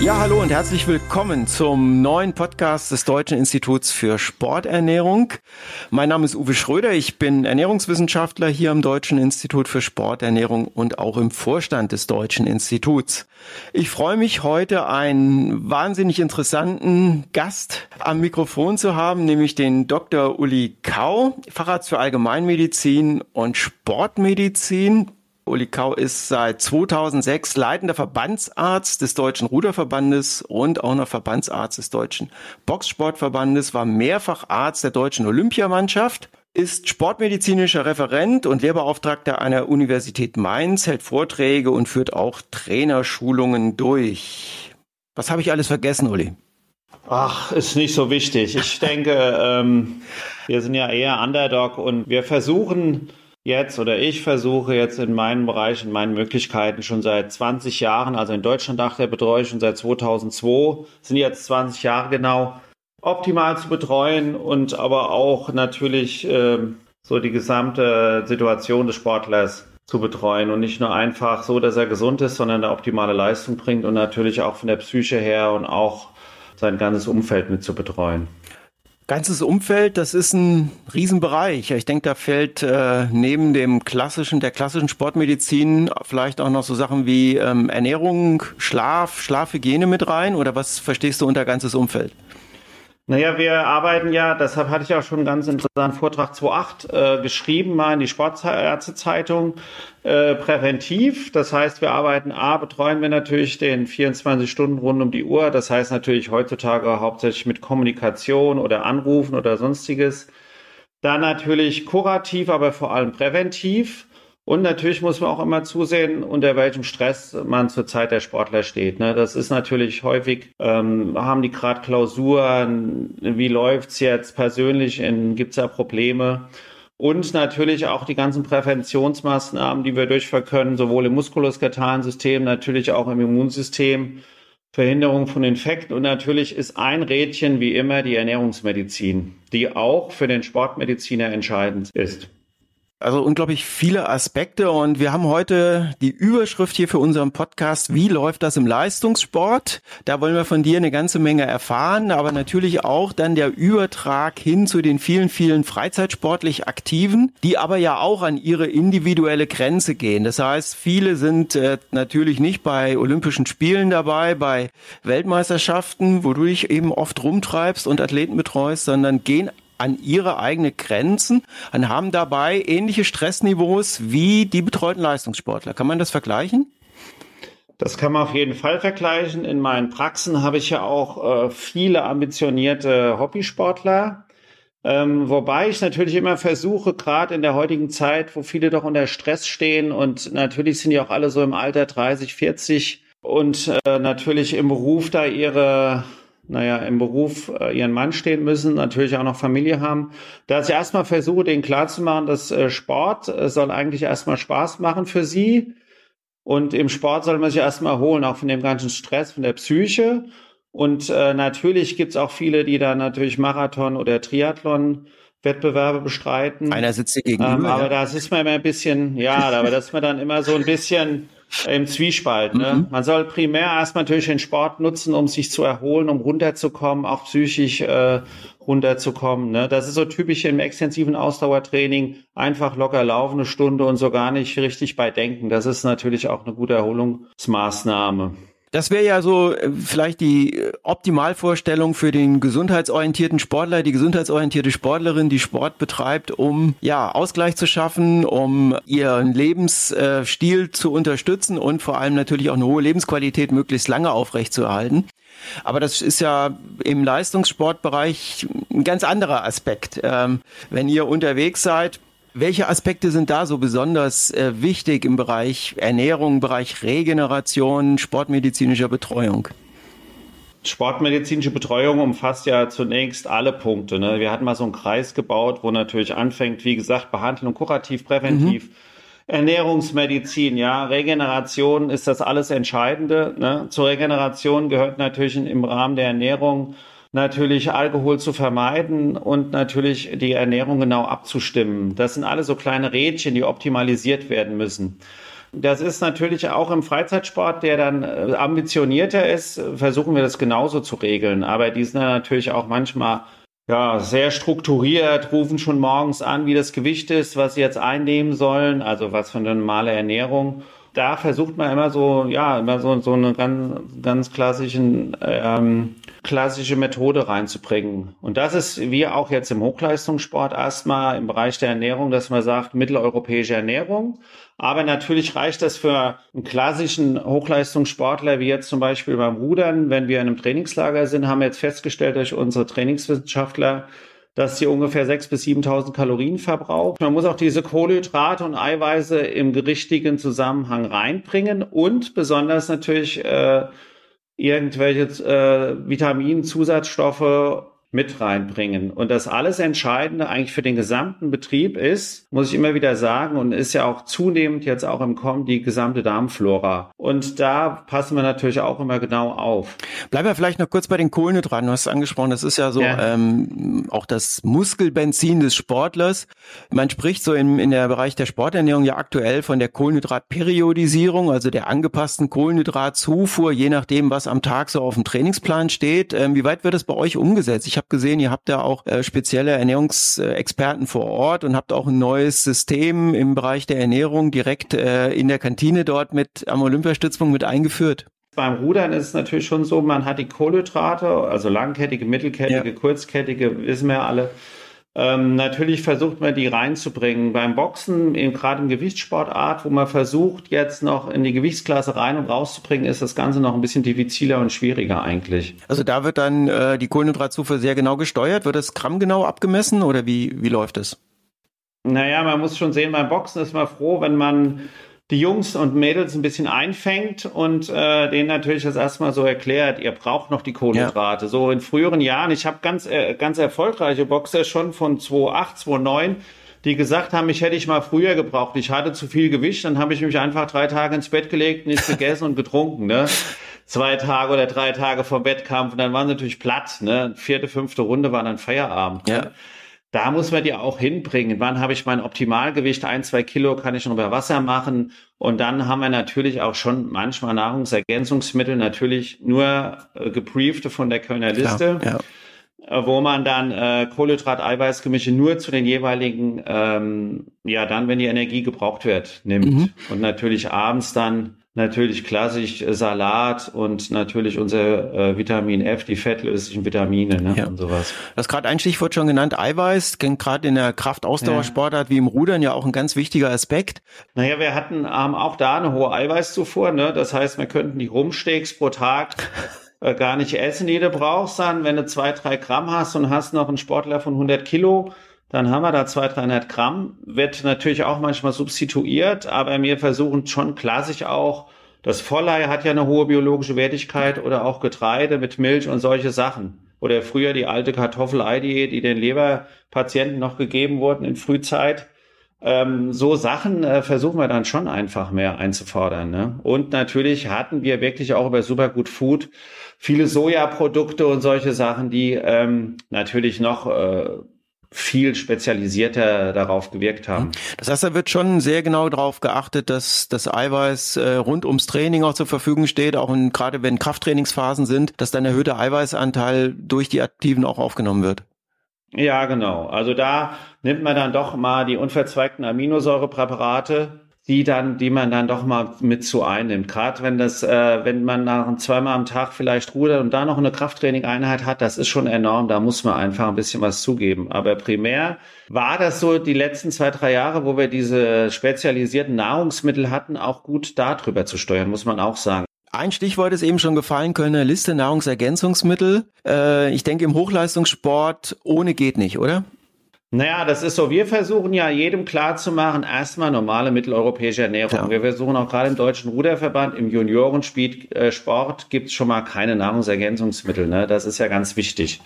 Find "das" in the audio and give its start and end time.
79.98-80.14, 101.30-101.52, 105.52-105.70, 119.12-119.34, 148.42-148.56, 160.24-160.38, 175.98-176.10, 177.78-177.98, 217.88-218.14, 219.70-219.86, 229.68-229.88, 235.48-235.66, 238.76-238.90, 255.80-256.02, 282.06-282.20, 291.96-292.14, 295.52-295.80, 300.22-300.38, 306.54-306.72, 318.36-318.52, 325.62-325.76, 349.10-349.28, 362.30-362.44, 364.06-364.42, 376.74-376.84, 403.02-403.14, 408.56-408.72, 418.64-418.74, 476.92-477.14, 491.82-492.00, 517.56-517.70, 520.08-520.32, 537.16-537.44, 541.60-541.78, 545.78-546.00, 560.44-560.62, 570.86-571.06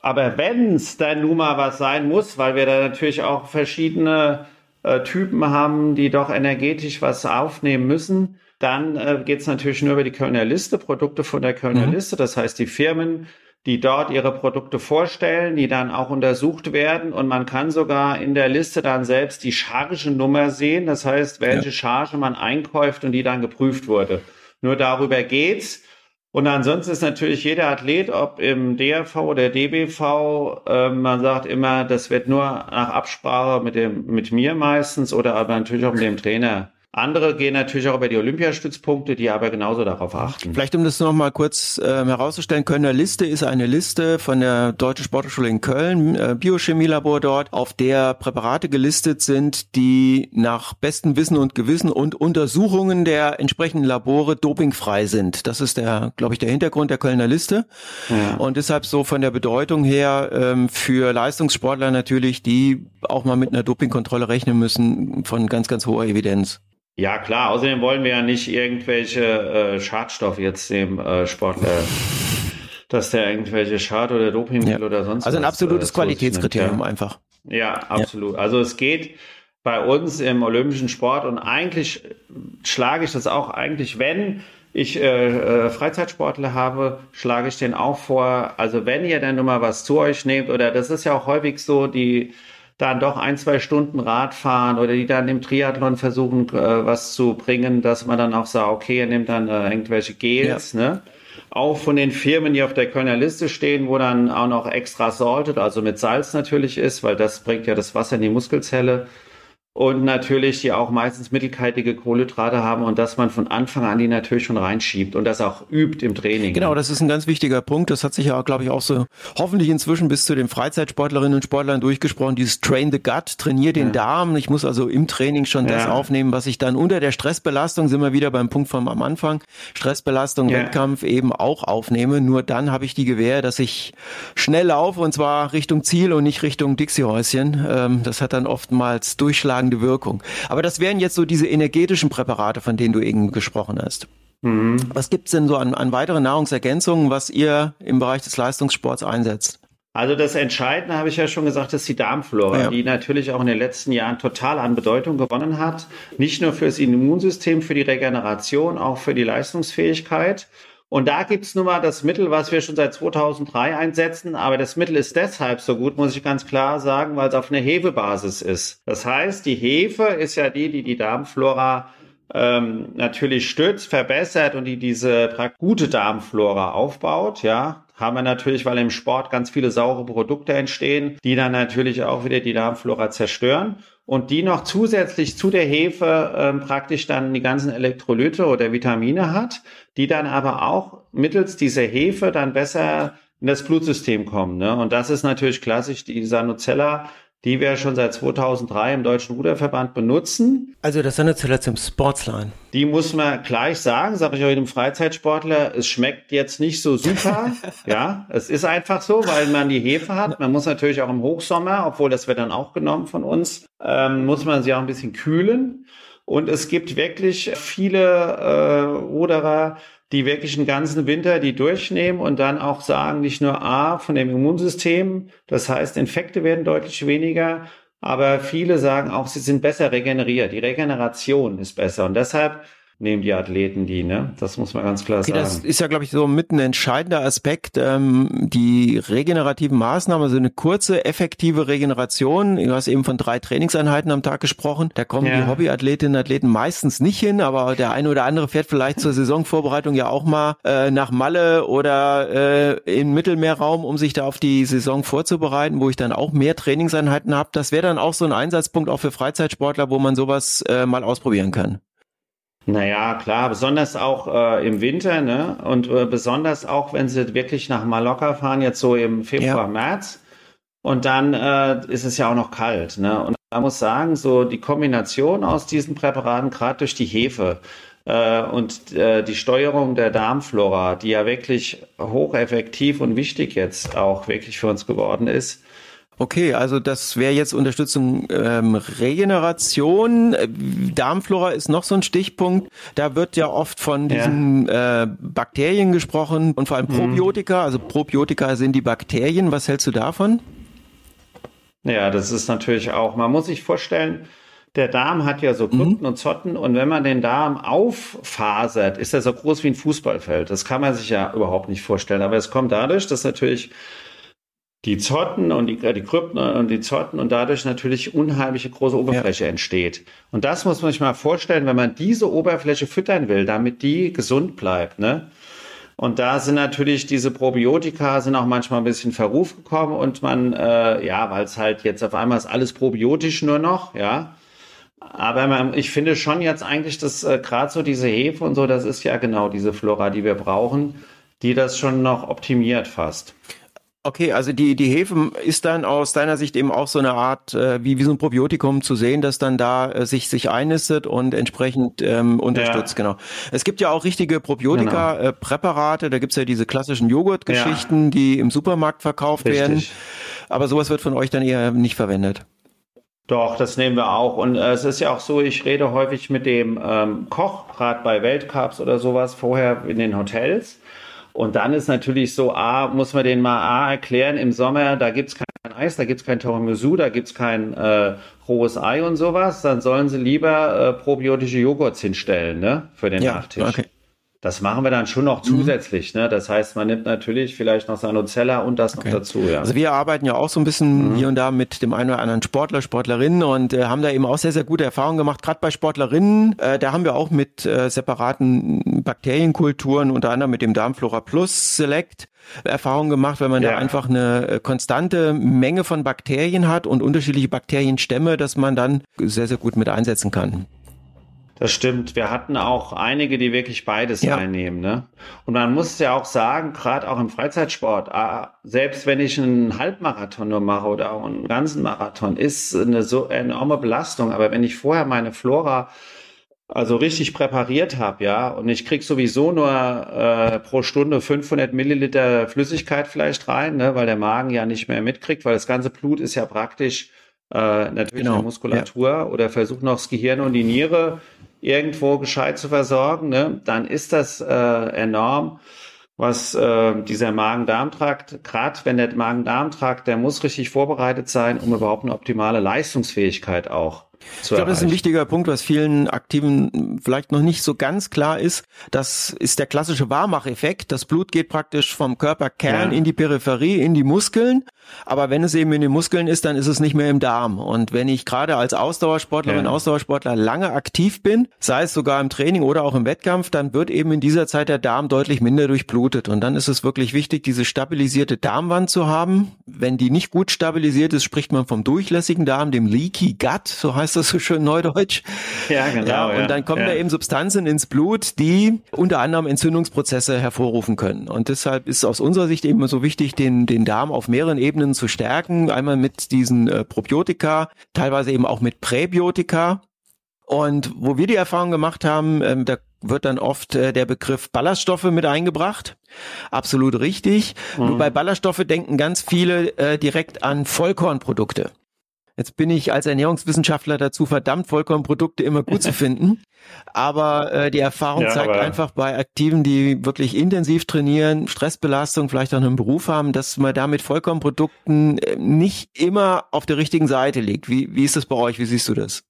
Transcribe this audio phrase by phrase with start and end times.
[0.00, 4.46] Aber wenn es dann nun mal was sein muss, weil wir da natürlich auch verschiedene
[4.82, 9.94] äh, Typen haben, die doch energetisch was aufnehmen müssen, dann äh, geht es natürlich nur
[9.94, 11.94] über die Kölner Liste, Produkte von der Kölner mhm.
[11.94, 12.16] Liste.
[12.16, 13.26] Das heißt, die Firmen
[13.66, 18.34] die dort ihre Produkte vorstellen, die dann auch untersucht werden und man kann sogar in
[18.34, 21.72] der Liste dann selbst die Chargennummer sehen, das heißt, welche ja.
[21.72, 24.22] Charge man einkauft und die dann geprüft wurde.
[24.62, 25.82] Nur darüber geht's.
[26.32, 31.82] Und ansonsten ist natürlich jeder Athlet, ob im DRV oder DBV, äh, man sagt immer,
[31.84, 36.02] das wird nur nach Absprache mit dem, mit mir meistens oder aber natürlich auch mit
[36.02, 40.52] dem Trainer andere gehen natürlich auch über die Olympiastützpunkte, die aber genauso darauf achten.
[40.52, 44.72] Vielleicht um das noch mal kurz äh, herauszustellen, Kölner Liste ist eine Liste von der
[44.72, 51.14] Deutschen Sporthochschule in Köln, äh, Biochemielabor dort, auf der Präparate gelistet sind, die nach bestem
[51.14, 55.46] Wissen und Gewissen und Untersuchungen der entsprechenden Labore dopingfrei sind.
[55.46, 57.66] Das ist der, glaube ich, der Hintergrund der Kölner Liste.
[58.08, 58.34] Ja.
[58.38, 63.50] Und deshalb so von der Bedeutung her ähm, für Leistungssportler natürlich, die auch mal mit
[63.50, 66.60] einer Dopingkontrolle rechnen müssen, von ganz, ganz hoher Evidenz.
[67.00, 67.48] Ja, klar.
[67.50, 71.82] Außerdem wollen wir ja nicht irgendwelche äh, Schadstoffe jetzt dem äh, Sportler,
[72.90, 74.86] dass der irgendwelche Schad- oder Dopingmittel ja.
[74.86, 77.18] oder sonst Also ein absolutes äh, Qualitätskriterium einfach.
[77.44, 78.34] Ja, absolut.
[78.34, 78.40] Ja.
[78.40, 79.16] Also es geht
[79.62, 82.02] bei uns im olympischen Sport und eigentlich
[82.64, 84.42] schlage ich das auch eigentlich, wenn
[84.74, 89.44] ich äh, äh, Freizeitsportler habe, schlage ich den auch vor, also wenn ihr dann nur
[89.44, 92.34] mal was zu euch nehmt, oder das ist ja auch häufig so, die
[92.80, 97.14] dann doch ein, zwei Stunden Rad fahren oder die dann im Triathlon versuchen, äh, was
[97.14, 100.80] zu bringen, dass man dann auch sagt, okay, er nimmt dann äh, irgendwelche Gels, ja.
[100.80, 101.02] ne?
[101.52, 105.10] Auch von den Firmen, die auf der Kölner Liste stehen, wo dann auch noch extra
[105.10, 109.08] salted, also mit Salz natürlich ist, weil das bringt ja das Wasser in die Muskelzelle
[109.72, 114.08] und natürlich die auch meistens mittelkeitige Kohlenhydrate haben und dass man von Anfang an die
[114.08, 116.52] natürlich schon reinschiebt und das auch übt im Training.
[116.52, 117.90] Genau, das ist ein ganz wichtiger Punkt.
[117.90, 119.06] Das hat sich ja, glaube ich, auch so
[119.38, 122.34] hoffentlich inzwischen bis zu den Freizeitsportlerinnen und Sportlern durchgesprochen.
[122.34, 123.92] Dieses Train the Gut, trainier den ja.
[123.92, 124.34] Darm.
[124.34, 125.74] Ich muss also im Training schon ja.
[125.76, 129.02] das aufnehmen, was ich dann unter der Stressbelastung, sind wir wieder beim Punkt vom am
[129.02, 129.40] Anfang,
[129.74, 130.58] Stressbelastung, ja.
[130.58, 132.20] Wettkampf eben auch aufnehme.
[132.20, 133.92] Nur dann habe ich die Gewähr, dass ich
[134.34, 137.64] schnell laufe und zwar Richtung Ziel und nicht Richtung Dixie-Häuschen.
[137.70, 140.22] Ähm, das hat dann oftmals Durchschlag überragende Wirkung.
[140.48, 144.08] Aber das wären jetzt so diese energetischen Präparate, von denen du eben gesprochen hast.
[144.42, 144.78] Mhm.
[144.94, 149.60] Was gibt's denn so an, an weiteren Nahrungsergänzungen, was ihr im Bereich des Leistungssports einsetzt?
[149.92, 152.70] Also das Entscheidende, habe ich ja schon gesagt, ist die Darmflora, ja.
[152.70, 155.88] die natürlich auch in den letzten Jahren total an Bedeutung gewonnen hat.
[156.16, 160.46] Nicht nur fürs Immunsystem, für die Regeneration, auch für die Leistungsfähigkeit.
[160.90, 164.34] Und da gibt's nun mal das Mittel, was wir schon seit 2003 einsetzen.
[164.34, 167.50] Aber das Mittel ist deshalb so gut, muss ich ganz klar sagen, weil es auf
[167.50, 168.82] einer Hefebasis ist.
[168.86, 171.90] Das heißt, die Hefe ist ja die, die die Darmflora
[172.34, 177.44] ähm, natürlich stützt, verbessert und die diese gute Darmflora aufbaut.
[177.44, 182.02] Ja, haben wir natürlich, weil im Sport ganz viele saure Produkte entstehen, die dann natürlich
[182.02, 183.76] auch wieder die Darmflora zerstören
[184.10, 189.32] und die noch zusätzlich zu der Hefe ähm, praktisch dann die ganzen Elektrolyte oder Vitamine
[189.32, 189.62] hat,
[189.96, 194.58] die dann aber auch mittels dieser Hefe dann besser in das Blutsystem kommen.
[194.58, 194.74] Ne?
[194.74, 197.08] Und das ist natürlich klassisch die Sanozella
[197.44, 200.76] die wir schon seit 2003 im Deutschen Ruderverband benutzen.
[200.82, 202.52] Also das Sanozella zum Sportsline.
[202.72, 206.96] Die muss man gleich sagen, sage ich auch jedem Freizeitsportler, es schmeckt jetzt nicht so
[206.96, 207.52] super.
[207.86, 210.38] ja, es ist einfach so, weil man die Hefe hat.
[210.38, 214.26] Man muss natürlich auch im Hochsommer, obwohl das wird dann auch genommen von uns, ähm,
[214.26, 215.86] muss man sie auch ein bisschen kühlen.
[216.26, 219.78] Und es gibt wirklich viele äh, Ruderer,
[220.12, 224.14] die wirklich einen ganzen Winter die durchnehmen und dann auch sagen, nicht nur A von
[224.14, 227.66] dem Immunsystem, das heißt, Infekte werden deutlich weniger,
[228.00, 230.52] aber viele sagen auch, sie sind besser regeneriert.
[230.52, 232.64] Die Regeneration ist besser und deshalb
[233.00, 234.34] nehmen die Athleten die, ne?
[234.38, 235.42] Das muss man ganz klar okay, sagen.
[235.42, 237.78] Das ist ja, glaube ich, so mit ein entscheidender Aspekt.
[237.78, 242.56] Ähm, die regenerativen Maßnahmen, also eine kurze, effektive Regeneration.
[242.56, 244.90] Du hast eben von drei Trainingseinheiten am Tag gesprochen.
[244.94, 245.40] Da kommen ja.
[245.40, 249.14] die Hobbyathletinnen und Athleten meistens nicht hin, aber der eine oder andere fährt vielleicht zur
[249.14, 254.38] Saisonvorbereitung ja auch mal äh, nach Malle oder äh, im Mittelmeerraum, um sich da auf
[254.38, 257.48] die Saison vorzubereiten, wo ich dann auch mehr Trainingseinheiten habe.
[257.52, 261.02] Das wäre dann auch so ein Einsatzpunkt auch für Freizeitsportler, wo man sowas äh, mal
[261.02, 261.80] ausprobieren kann.
[262.66, 265.56] Naja, klar, besonders auch äh, im Winter, ne?
[265.64, 269.66] Und äh, besonders auch, wenn sie wirklich nach Mallorca fahren, jetzt so im Februar, ja.
[269.66, 270.20] März.
[270.82, 273.24] Und dann äh, ist es ja auch noch kalt, ne?
[273.24, 277.60] Und man muss sagen, so die Kombination aus diesen Präparaten, gerade durch die Hefe
[278.04, 284.28] äh, und äh, die Steuerung der Darmflora, die ja wirklich hocheffektiv und wichtig jetzt auch
[284.28, 285.64] wirklich für uns geworden ist,
[286.20, 290.36] Okay, also das wäre jetzt Unterstützung ähm, Regeneration.
[290.94, 292.70] Darmflora ist noch so ein Stichpunkt.
[292.94, 295.04] Da wird ja oft von diesen ja.
[295.04, 296.96] äh, Bakterien gesprochen und vor allem mhm.
[296.98, 297.64] Probiotika.
[297.64, 299.50] Also Probiotika sind die Bakterien.
[299.50, 300.40] Was hältst du davon?
[301.84, 304.28] Ja, das ist natürlich auch, man muss sich vorstellen,
[304.76, 305.70] der Darm hat ja so mhm.
[305.70, 306.06] Krypten mhm.
[306.06, 310.50] und Zotten und wenn man den Darm auffasert, ist er so groß wie ein Fußballfeld.
[310.50, 312.20] Das kann man sich ja überhaupt nicht vorstellen.
[312.20, 313.70] Aber es kommt dadurch, dass natürlich
[314.84, 318.96] die Zotten und die, äh, die Krypten und die Zotten und dadurch natürlich unheimliche große
[318.96, 319.50] Oberfläche ja.
[319.50, 320.04] entsteht.
[320.30, 324.12] Und das muss man sich mal vorstellen, wenn man diese Oberfläche füttern will, damit die
[324.12, 325.30] gesund bleibt, ne?
[325.96, 330.54] Und da sind natürlich diese Probiotika sind auch manchmal ein bisschen Verruf gekommen und man,
[330.54, 334.34] äh, ja, weil es halt jetzt auf einmal ist alles probiotisch nur noch, ja.
[334.98, 338.66] Aber man, ich finde schon jetzt eigentlich, dass äh, gerade so diese Hefe und so,
[338.66, 341.04] das ist ja genau diese Flora, die wir brauchen,
[341.42, 343.34] die das schon noch optimiert fast.
[344.02, 347.52] Okay, also die, die Hefe ist dann aus deiner Sicht eben auch so eine Art,
[347.52, 351.06] äh, wie, wie so ein Probiotikum zu sehen, das dann da äh, sich, sich einnistet
[351.06, 353.04] und entsprechend ähm, unterstützt, ja.
[353.04, 353.16] genau.
[353.52, 356.08] Es gibt ja auch richtige Probiotika-Präparate, genau.
[356.08, 358.10] äh, da gibt's ja diese klassischen Joghurtgeschichten, ja.
[358.10, 359.60] die im Supermarkt verkauft Richtig.
[359.60, 359.84] werden.
[360.48, 362.46] Aber sowas wird von euch dann eher nicht verwendet.
[363.26, 364.38] Doch, das nehmen wir auch.
[364.38, 368.02] Und äh, es ist ja auch so, ich rede häufig mit dem ähm, Koch, gerade
[368.02, 370.80] bei Weltcups oder sowas, vorher in den Hotels.
[371.32, 375.10] Und dann ist natürlich so, A, muss man den mal A erklären, im Sommer, da
[375.10, 378.14] gibt's kein Eis, da gibt's kein Tiramisu, da gibt's kein äh,
[378.48, 379.62] rohes Ei und sowas.
[379.62, 382.88] Dann sollen sie lieber äh, probiotische Joghurts hinstellen, ne?
[382.94, 383.68] Für den ja, Nachtisch.
[383.68, 383.84] Okay.
[384.42, 385.48] Das machen wir dann schon noch mhm.
[385.48, 386.14] zusätzlich.
[386.14, 386.30] Ne?
[386.30, 389.10] Das heißt, man nimmt natürlich vielleicht noch Sanozella und das okay.
[389.10, 389.40] noch dazu.
[389.40, 389.58] Ja.
[389.58, 391.14] Also wir arbeiten ja auch so ein bisschen mhm.
[391.16, 394.24] hier und da mit dem einen oder anderen Sportler, Sportlerinnen und äh, haben da eben
[394.24, 395.42] auch sehr, sehr gute Erfahrungen gemacht.
[395.42, 400.62] Gerade bei Sportlerinnen, äh, da haben wir auch mit äh, separaten Bakterienkulturen, unter anderem mit
[400.62, 402.28] dem Darmflora Plus Select,
[402.64, 403.72] Erfahrungen gemacht, weil man ja.
[403.72, 409.02] da einfach eine äh, konstante Menge von Bakterien hat und unterschiedliche Bakterienstämme, dass man dann
[409.18, 410.64] sehr, sehr gut mit einsetzen kann.
[411.60, 412.16] Das stimmt.
[412.16, 414.34] Wir hatten auch einige, die wirklich beides ja.
[414.34, 414.80] einnehmen.
[414.80, 415.04] Ne?
[415.44, 418.10] Und man muss ja auch sagen, gerade auch im Freizeitsport,
[418.64, 423.26] selbst wenn ich einen Halbmarathon nur mache oder auch einen ganzen Marathon, ist eine so
[423.28, 424.32] enorme Belastung.
[424.32, 425.90] Aber wenn ich vorher meine Flora
[426.66, 432.48] also richtig präpariert habe, ja, und ich krieg sowieso nur äh, pro Stunde 500 Milliliter
[432.48, 436.20] Flüssigkeit vielleicht rein, ne, weil der Magen ja nicht mehr mitkriegt, weil das ganze Blut
[436.20, 437.10] ist ja praktisch
[437.52, 438.40] äh, natürlich genau.
[438.42, 439.26] Muskulatur ja.
[439.26, 441.20] oder versucht noch das Gehirn und die Niere
[441.60, 445.60] irgendwo gescheit zu versorgen, ne, dann ist das äh, enorm,
[446.16, 452.04] was äh, dieser Magen-Darm-Trakt, gerade wenn der Magen-Darm-Trakt, der muss richtig vorbereitet sein, um überhaupt
[452.04, 454.09] eine optimale Leistungsfähigkeit auch
[454.42, 458.10] ich glaube, das ist ein wichtiger Punkt, was vielen Aktiven vielleicht noch nicht so ganz
[458.10, 458.64] klar ist.
[458.90, 460.92] Das ist der klassische Warmacheffekt.
[460.92, 462.96] Das Blut geht praktisch vom Körperkern ja.
[462.96, 464.64] in die Peripherie, in die Muskeln.
[465.06, 467.58] Aber wenn es eben in den Muskeln ist, dann ist es nicht mehr im Darm.
[467.58, 469.70] Und wenn ich gerade als Ausdauersportlerin, ja.
[469.70, 473.90] Ausdauersportler lange aktiv bin, sei es sogar im Training oder auch im Wettkampf, dann wird
[473.90, 476.28] eben in dieser Zeit der Darm deutlich minder durchblutet.
[476.28, 479.52] Und dann ist es wirklich wichtig, diese stabilisierte Darmwand zu haben.
[479.66, 483.94] Wenn die nicht gut stabilisiert ist, spricht man vom durchlässigen Darm, dem Leaky Gut, so
[483.94, 485.22] heißt das so schön neudeutsch.
[485.68, 486.06] Ja, genau.
[486.06, 486.88] Ja, und dann kommen ja.
[486.88, 491.28] da eben Substanzen ins Blut, die unter anderem Entzündungsprozesse hervorrufen können.
[491.28, 494.94] Und deshalb ist aus unserer Sicht eben so wichtig, den, den Darm auf mehreren Ebenen
[494.94, 495.70] zu stärken.
[495.70, 499.82] Einmal mit diesen äh, Probiotika, teilweise eben auch mit Präbiotika.
[500.46, 504.50] Und wo wir die Erfahrung gemacht haben, ähm, da wird dann oft äh, der Begriff
[504.50, 505.96] Ballaststoffe mit eingebracht.
[506.50, 507.54] Absolut richtig.
[507.76, 507.86] Mhm.
[507.86, 511.70] Nur bei Ballaststoffe denken ganz viele äh, direkt an Vollkornprodukte.
[512.40, 516.42] Jetzt bin ich als Ernährungswissenschaftler dazu verdammt, Vollkornprodukte immer gut zu finden.
[516.94, 522.54] Aber äh, die Erfahrung ja, zeigt einfach bei Aktiven, die wirklich intensiv trainieren, Stressbelastung, vielleicht
[522.54, 527.08] auch einen Beruf haben, dass man da mit Vollkornprodukten äh, nicht immer auf der richtigen
[527.08, 527.68] Seite liegt.
[527.68, 528.58] Wie, wie ist das bei euch?
[528.58, 529.22] Wie siehst du das?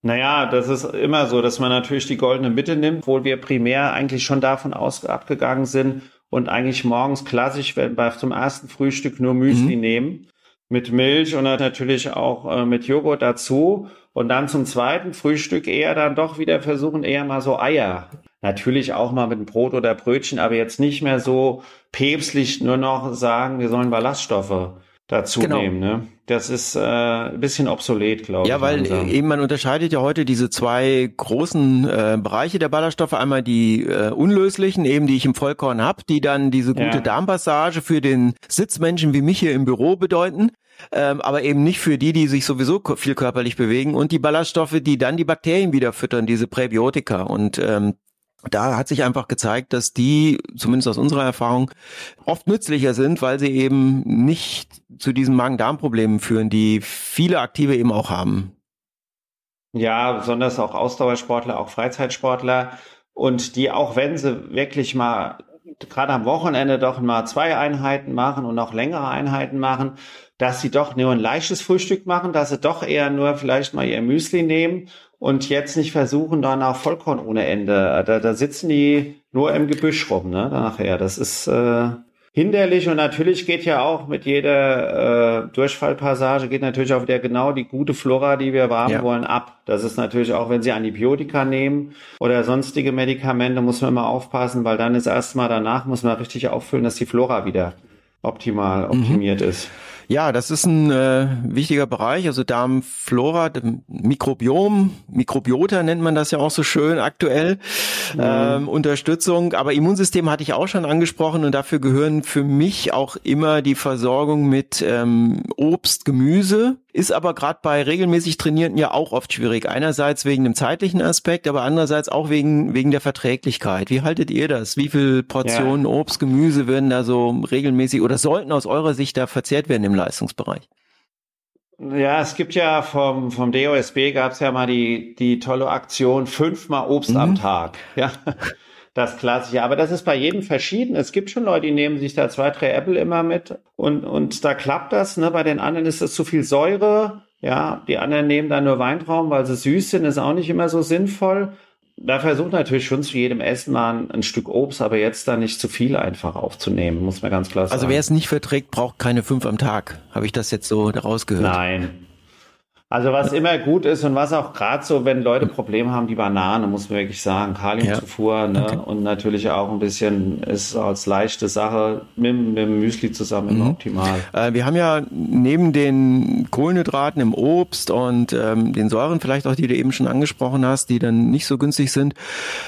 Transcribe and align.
Naja, 0.00 0.46
das 0.46 0.68
ist 0.68 0.84
immer 0.84 1.26
so, 1.26 1.42
dass 1.42 1.58
man 1.58 1.68
natürlich 1.68 2.06
die 2.06 2.16
goldene 2.16 2.48
Mitte 2.48 2.74
nimmt, 2.74 3.00
obwohl 3.00 3.24
wir 3.24 3.38
primär 3.38 3.92
eigentlich 3.92 4.24
schon 4.24 4.40
davon 4.40 4.72
aus 4.72 5.04
abgegangen 5.04 5.66
sind 5.66 6.00
und 6.30 6.48
eigentlich 6.48 6.84
morgens 6.84 7.26
klassisch 7.26 7.76
wenn 7.76 7.98
wir 7.98 8.16
zum 8.16 8.32
ersten 8.32 8.68
Frühstück 8.68 9.20
nur 9.20 9.34
Müsli 9.34 9.76
mhm. 9.76 9.80
nehmen 9.82 10.26
mit 10.68 10.92
Milch 10.92 11.34
und 11.34 11.44
natürlich 11.44 12.10
auch 12.12 12.50
äh, 12.50 12.64
mit 12.64 12.86
Joghurt 12.86 13.22
dazu. 13.22 13.88
Und 14.12 14.28
dann 14.28 14.48
zum 14.48 14.64
zweiten 14.64 15.12
Frühstück 15.12 15.66
eher 15.66 15.94
dann 15.94 16.14
doch 16.14 16.38
wieder 16.38 16.60
versuchen, 16.60 17.02
eher 17.02 17.24
mal 17.24 17.40
so 17.40 17.58
Eier. 17.58 18.10
Natürlich 18.42 18.92
auch 18.92 19.10
mal 19.10 19.26
mit 19.26 19.38
einem 19.38 19.46
Brot 19.46 19.74
oder 19.74 19.94
Brötchen, 19.94 20.38
aber 20.38 20.54
jetzt 20.54 20.78
nicht 20.78 21.02
mehr 21.02 21.18
so 21.18 21.62
päpstlich 21.92 22.60
nur 22.60 22.76
noch 22.76 23.14
sagen, 23.14 23.58
wir 23.58 23.68
sollen 23.68 23.90
Ballaststoffe 23.90 24.74
dazu 25.08 25.40
genau. 25.40 25.58
nehmen. 25.58 25.80
Ne? 25.80 26.06
Das 26.26 26.48
ist 26.48 26.74
äh, 26.74 26.80
ein 26.80 27.40
bisschen 27.40 27.68
obsolet, 27.68 28.24
glaube 28.24 28.48
ja, 28.48 28.56
ich. 28.56 28.60
Ja, 28.60 28.66
weil 28.66 28.76
langsam. 28.78 29.08
eben 29.08 29.28
man 29.28 29.40
unterscheidet 29.40 29.92
ja 29.92 30.00
heute 30.00 30.24
diese 30.24 30.48
zwei 30.48 31.12
großen 31.14 31.84
äh, 31.88 32.18
Bereiche 32.20 32.58
der 32.58 32.70
Ballaststoffe. 32.70 33.12
Einmal 33.12 33.42
die 33.42 33.82
äh, 33.82 34.10
unlöslichen, 34.10 34.86
eben 34.86 35.06
die 35.06 35.16
ich 35.16 35.26
im 35.26 35.34
Vollkorn 35.34 35.82
hab, 35.82 36.06
die 36.06 36.22
dann 36.22 36.50
diese 36.50 36.72
gute 36.72 36.96
ja. 36.96 37.00
Darmpassage 37.00 37.82
für 37.82 38.00
den 38.00 38.32
Sitzmenschen 38.48 39.12
wie 39.12 39.20
mich 39.20 39.38
hier 39.38 39.52
im 39.52 39.66
Büro 39.66 39.96
bedeuten. 39.96 40.50
Ähm, 40.92 41.20
aber 41.20 41.42
eben 41.42 41.62
nicht 41.62 41.78
für 41.78 41.98
die, 41.98 42.12
die 42.12 42.26
sich 42.26 42.44
sowieso 42.44 42.82
viel 42.96 43.14
körperlich 43.14 43.56
bewegen 43.56 43.94
und 43.94 44.10
die 44.10 44.18
Ballaststoffe, 44.18 44.80
die 44.80 44.98
dann 44.98 45.16
die 45.16 45.24
Bakterien 45.24 45.72
wieder 45.72 45.92
füttern, 45.92 46.26
diese 46.26 46.48
Präbiotika. 46.48 47.22
Und 47.22 47.58
ähm, 47.58 47.94
da 48.50 48.76
hat 48.76 48.88
sich 48.88 49.04
einfach 49.04 49.28
gezeigt, 49.28 49.72
dass 49.72 49.92
die, 49.92 50.38
zumindest 50.56 50.88
aus 50.88 50.98
unserer 50.98 51.24
Erfahrung, 51.24 51.70
oft 52.24 52.46
nützlicher 52.46 52.94
sind, 52.94 53.22
weil 53.22 53.38
sie 53.38 53.50
eben 53.50 54.00
nicht 54.00 54.82
zu 54.98 55.12
diesen 55.12 55.34
Magen-Darm-Problemen 55.36 56.20
führen, 56.20 56.50
die 56.50 56.80
viele 56.80 57.40
Aktive 57.40 57.76
eben 57.76 57.92
auch 57.92 58.10
haben. 58.10 58.56
Ja, 59.72 60.12
besonders 60.12 60.58
auch 60.58 60.74
Ausdauersportler, 60.74 61.58
auch 61.58 61.68
Freizeitsportler 61.68 62.78
und 63.12 63.56
die 63.56 63.70
auch 63.70 63.96
wenn 63.96 64.16
sie 64.16 64.52
wirklich 64.52 64.94
mal 64.94 65.38
gerade 65.88 66.12
am 66.12 66.24
Wochenende 66.24 66.78
doch 66.78 67.00
mal 67.00 67.24
zwei 67.24 67.56
Einheiten 67.56 68.12
machen 68.12 68.44
und 68.44 68.58
auch 68.58 68.72
längere 68.72 69.08
Einheiten 69.08 69.58
machen, 69.58 69.94
dass 70.38 70.60
sie 70.60 70.70
doch 70.70 70.96
nur 70.96 71.12
ein 71.12 71.18
leichtes 71.18 71.62
Frühstück 71.62 72.06
machen, 72.06 72.32
dass 72.32 72.50
sie 72.50 72.58
doch 72.58 72.82
eher 72.82 73.10
nur 73.10 73.36
vielleicht 73.36 73.74
mal 73.74 73.86
ihr 73.86 74.02
Müsli 74.02 74.42
nehmen 74.42 74.88
und 75.18 75.48
jetzt 75.48 75.76
nicht 75.76 75.92
versuchen, 75.92 76.42
dann 76.42 76.62
auch 76.62 76.76
Vollkorn 76.76 77.18
ohne 77.18 77.46
Ende. 77.46 78.04
Da, 78.06 78.20
da 78.20 78.34
sitzen 78.34 78.68
die 78.68 79.22
nur 79.32 79.54
im 79.54 79.68
Gebüsch 79.68 80.10
rum, 80.10 80.30
ne? 80.30 80.48
Nachher. 80.50 80.98
Das 80.98 81.18
ist 81.18 81.46
äh, 81.46 81.90
hinderlich 82.34 82.88
und 82.88 82.96
natürlich 82.96 83.46
geht 83.46 83.64
ja 83.64 83.80
auch 83.80 84.08
mit 84.08 84.24
jeder 84.24 85.44
äh, 85.44 85.48
Durchfallpassage 85.52 86.48
geht 86.48 86.62
natürlich 86.62 86.92
auch 86.92 87.02
wieder 87.02 87.20
genau 87.20 87.52
die 87.52 87.62
gute 87.62 87.94
Flora, 87.94 88.36
die 88.36 88.52
wir 88.52 88.68
haben 88.68 88.92
ja. 88.92 89.02
wollen, 89.04 89.22
ab. 89.22 89.58
Das 89.66 89.84
ist 89.84 89.96
natürlich 89.96 90.32
auch, 90.32 90.50
wenn 90.50 90.60
Sie 90.60 90.72
Antibiotika 90.72 91.44
nehmen 91.44 91.94
oder 92.18 92.42
sonstige 92.42 92.90
Medikamente, 92.90 93.62
muss 93.62 93.80
man 93.82 93.90
immer 93.90 94.08
aufpassen, 94.08 94.64
weil 94.64 94.76
dann 94.76 94.96
ist 94.96 95.06
erstmal 95.06 95.48
danach 95.48 95.84
muss 95.84 96.02
man 96.02 96.16
richtig 96.16 96.48
auffüllen, 96.48 96.82
dass 96.82 96.96
die 96.96 97.06
Flora 97.06 97.46
wieder 97.46 97.74
optimal 98.22 98.86
mhm. 98.86 99.00
optimiert 99.00 99.40
mhm. 99.40 99.48
ist. 99.48 99.70
Ja, 100.08 100.32
das 100.32 100.50
ist 100.50 100.66
ein 100.66 100.90
äh, 100.90 101.28
wichtiger 101.44 101.86
Bereich, 101.86 102.26
also 102.26 102.44
Darmflora, 102.44 103.50
Mikrobiom, 103.86 104.94
Mikrobiota 105.08 105.82
nennt 105.82 106.02
man 106.02 106.14
das 106.14 106.30
ja 106.30 106.38
auch 106.38 106.50
so 106.50 106.62
schön 106.62 106.98
aktuell, 106.98 107.58
mhm. 108.14 108.20
ähm, 108.20 108.68
Unterstützung. 108.68 109.54
Aber 109.54 109.72
Immunsystem 109.72 110.28
hatte 110.30 110.42
ich 110.42 110.52
auch 110.52 110.68
schon 110.68 110.84
angesprochen 110.84 111.44
und 111.44 111.52
dafür 111.52 111.78
gehören 111.78 112.22
für 112.22 112.44
mich 112.44 112.92
auch 112.92 113.16
immer 113.22 113.62
die 113.62 113.74
Versorgung 113.74 114.48
mit 114.48 114.84
ähm, 114.86 115.42
Obst, 115.56 116.04
Gemüse, 116.04 116.76
ist 116.94 117.10
aber 117.10 117.34
gerade 117.34 117.58
bei 117.60 117.82
regelmäßig 117.82 118.36
Trainierten 118.36 118.78
ja 118.78 118.92
auch 118.92 119.10
oft 119.10 119.32
schwierig. 119.32 119.68
Einerseits 119.68 120.24
wegen 120.24 120.44
dem 120.44 120.54
zeitlichen 120.54 121.02
Aspekt, 121.02 121.48
aber 121.48 121.62
andererseits 121.62 122.08
auch 122.08 122.30
wegen, 122.30 122.72
wegen 122.72 122.92
der 122.92 123.00
Verträglichkeit. 123.00 123.90
Wie 123.90 124.02
haltet 124.02 124.30
ihr 124.30 124.46
das? 124.46 124.76
Wie 124.76 124.88
viel 124.88 125.24
Portionen 125.24 125.86
ja. 125.86 125.90
Obst, 125.90 126.20
Gemüse 126.20 126.68
werden 126.68 126.90
da 126.90 127.02
so 127.02 127.30
regelmäßig 127.50 128.00
oder 128.00 128.16
sollten 128.16 128.52
aus 128.52 128.64
eurer 128.64 128.94
Sicht 128.94 129.16
da 129.16 129.26
verzehrt 129.26 129.68
werden 129.68 129.82
im 129.82 129.96
Leistungsbereich? 129.96 130.68
Ja, 131.80 132.20
es 132.20 132.36
gibt 132.36 132.54
ja 132.54 132.80
vom, 132.82 133.32
vom 133.32 133.50
DOSB 133.50 134.12
gab 134.12 134.30
es 134.30 134.38
ja 134.38 134.52
mal 134.52 134.68
die, 134.68 135.16
die 135.16 135.40
tolle 135.40 135.68
Aktion 135.68 136.28
fünfmal 136.28 136.88
Obst 136.88 137.10
mhm. 137.10 137.16
am 137.16 137.34
Tag. 137.34 137.76
Ja 137.96 138.12
das 138.94 139.16
Klassische. 139.16 139.62
Aber 139.62 139.76
das 139.76 139.90
ist 139.90 140.04
bei 140.04 140.14
jedem 140.14 140.42
verschieden. 140.42 140.96
Es 140.96 141.12
gibt 141.12 141.30
schon 141.30 141.44
Leute, 141.44 141.66
die 141.66 141.72
nehmen 141.72 141.98
sich 141.98 142.14
da 142.14 142.28
zwei, 142.28 142.50
drei 142.50 142.70
Apple 142.70 142.98
immer 142.98 143.22
mit 143.22 143.58
und, 143.76 144.04
und 144.04 144.44
da 144.44 144.54
klappt 144.54 144.92
das. 144.92 145.16
Ne? 145.16 145.30
Bei 145.32 145.42
den 145.42 145.58
anderen 145.58 145.86
ist 145.86 146.00
das 146.00 146.14
zu 146.14 146.24
viel 146.24 146.44
Säure. 146.44 147.22
Ja, 147.40 147.82
die 147.88 147.98
anderen 147.98 148.26
nehmen 148.26 148.48
dann 148.48 148.64
nur 148.64 148.78
Weintrauben, 148.78 149.30
weil 149.30 149.44
sie 149.44 149.56
süß 149.56 149.90
sind, 149.90 150.04
ist 150.04 150.16
auch 150.16 150.32
nicht 150.32 150.48
immer 150.48 150.68
so 150.68 150.80
sinnvoll. 150.80 151.52
Da 151.96 152.18
versucht 152.18 152.52
natürlich 152.52 152.86
schon 152.86 153.02
zu 153.02 153.18
jedem 153.18 153.40
Essen 153.40 153.72
mal 153.72 153.94
ein, 153.94 154.10
ein, 154.10 154.22
Stück 154.22 154.48
Obst, 154.48 154.80
aber 154.80 154.96
jetzt 154.96 155.28
da 155.28 155.36
nicht 155.36 155.60
zu 155.60 155.68
viel 155.68 155.94
einfach 155.96 156.34
aufzunehmen, 156.34 157.04
muss 157.04 157.22
man 157.22 157.30
ganz 157.30 157.50
klar 157.50 157.62
also 157.62 157.72
sagen. 157.72 157.82
Also 157.82 157.92
wer 157.92 158.00
es 158.00 158.10
nicht 158.10 158.28
verträgt, 158.28 158.70
braucht 158.70 158.98
keine 158.98 159.22
fünf 159.22 159.46
am 159.46 159.58
Tag. 159.58 160.00
Habe 160.10 160.26
ich 160.26 160.32
das 160.32 160.50
jetzt 160.50 160.66
so 160.66 160.90
daraus 160.90 161.26
gehört? 161.26 161.52
Nein, 161.52 162.06
also 162.94 163.10
was 163.10 163.32
immer 163.32 163.58
gut 163.58 163.86
ist 163.86 164.04
und 164.04 164.14
was 164.14 164.32
auch 164.32 164.52
gerade 164.52 164.84
so, 164.84 165.04
wenn 165.04 165.24
Leute 165.24 165.48
Probleme 165.48 165.90
haben, 165.90 166.06
die 166.06 166.14
Banane, 166.14 166.68
muss 166.68 166.90
man 166.90 167.00
wirklich 167.00 167.20
sagen, 167.20 167.54
Kaliumzufuhr 167.54 168.36
ja. 168.36 168.46
ne? 168.46 168.62
Okay. 168.66 168.78
und 168.86 169.02
natürlich 169.02 169.50
auch 169.50 169.68
ein 169.72 169.80
bisschen 169.80 170.44
ist 170.44 170.76
als 170.76 171.04
leichte 171.06 171.48
Sache 171.48 172.02
mit, 172.14 172.36
mit 172.36 172.56
dem 172.56 172.78
Müsli 172.78 173.10
zusammen 173.10 173.58
mhm. 173.58 173.70
optimal. 173.70 174.20
Äh, 174.32 174.52
wir 174.52 174.64
haben 174.64 174.76
ja 174.76 175.02
neben 175.10 175.72
den 175.72 176.46
Kohlenhydraten 176.52 177.20
im 177.20 177.34
Obst 177.34 177.90
und 177.90 178.32
ähm, 178.32 178.72
den 178.72 178.88
Säuren 178.88 179.18
vielleicht 179.18 179.48
auch, 179.48 179.56
die 179.56 179.66
du 179.66 179.74
eben 179.74 179.90
schon 179.90 180.06
angesprochen 180.06 180.64
hast, 180.64 180.88
die 180.88 181.00
dann 181.00 181.32
nicht 181.32 181.46
so 181.46 181.58
günstig 181.58 181.90
sind, 181.90 182.14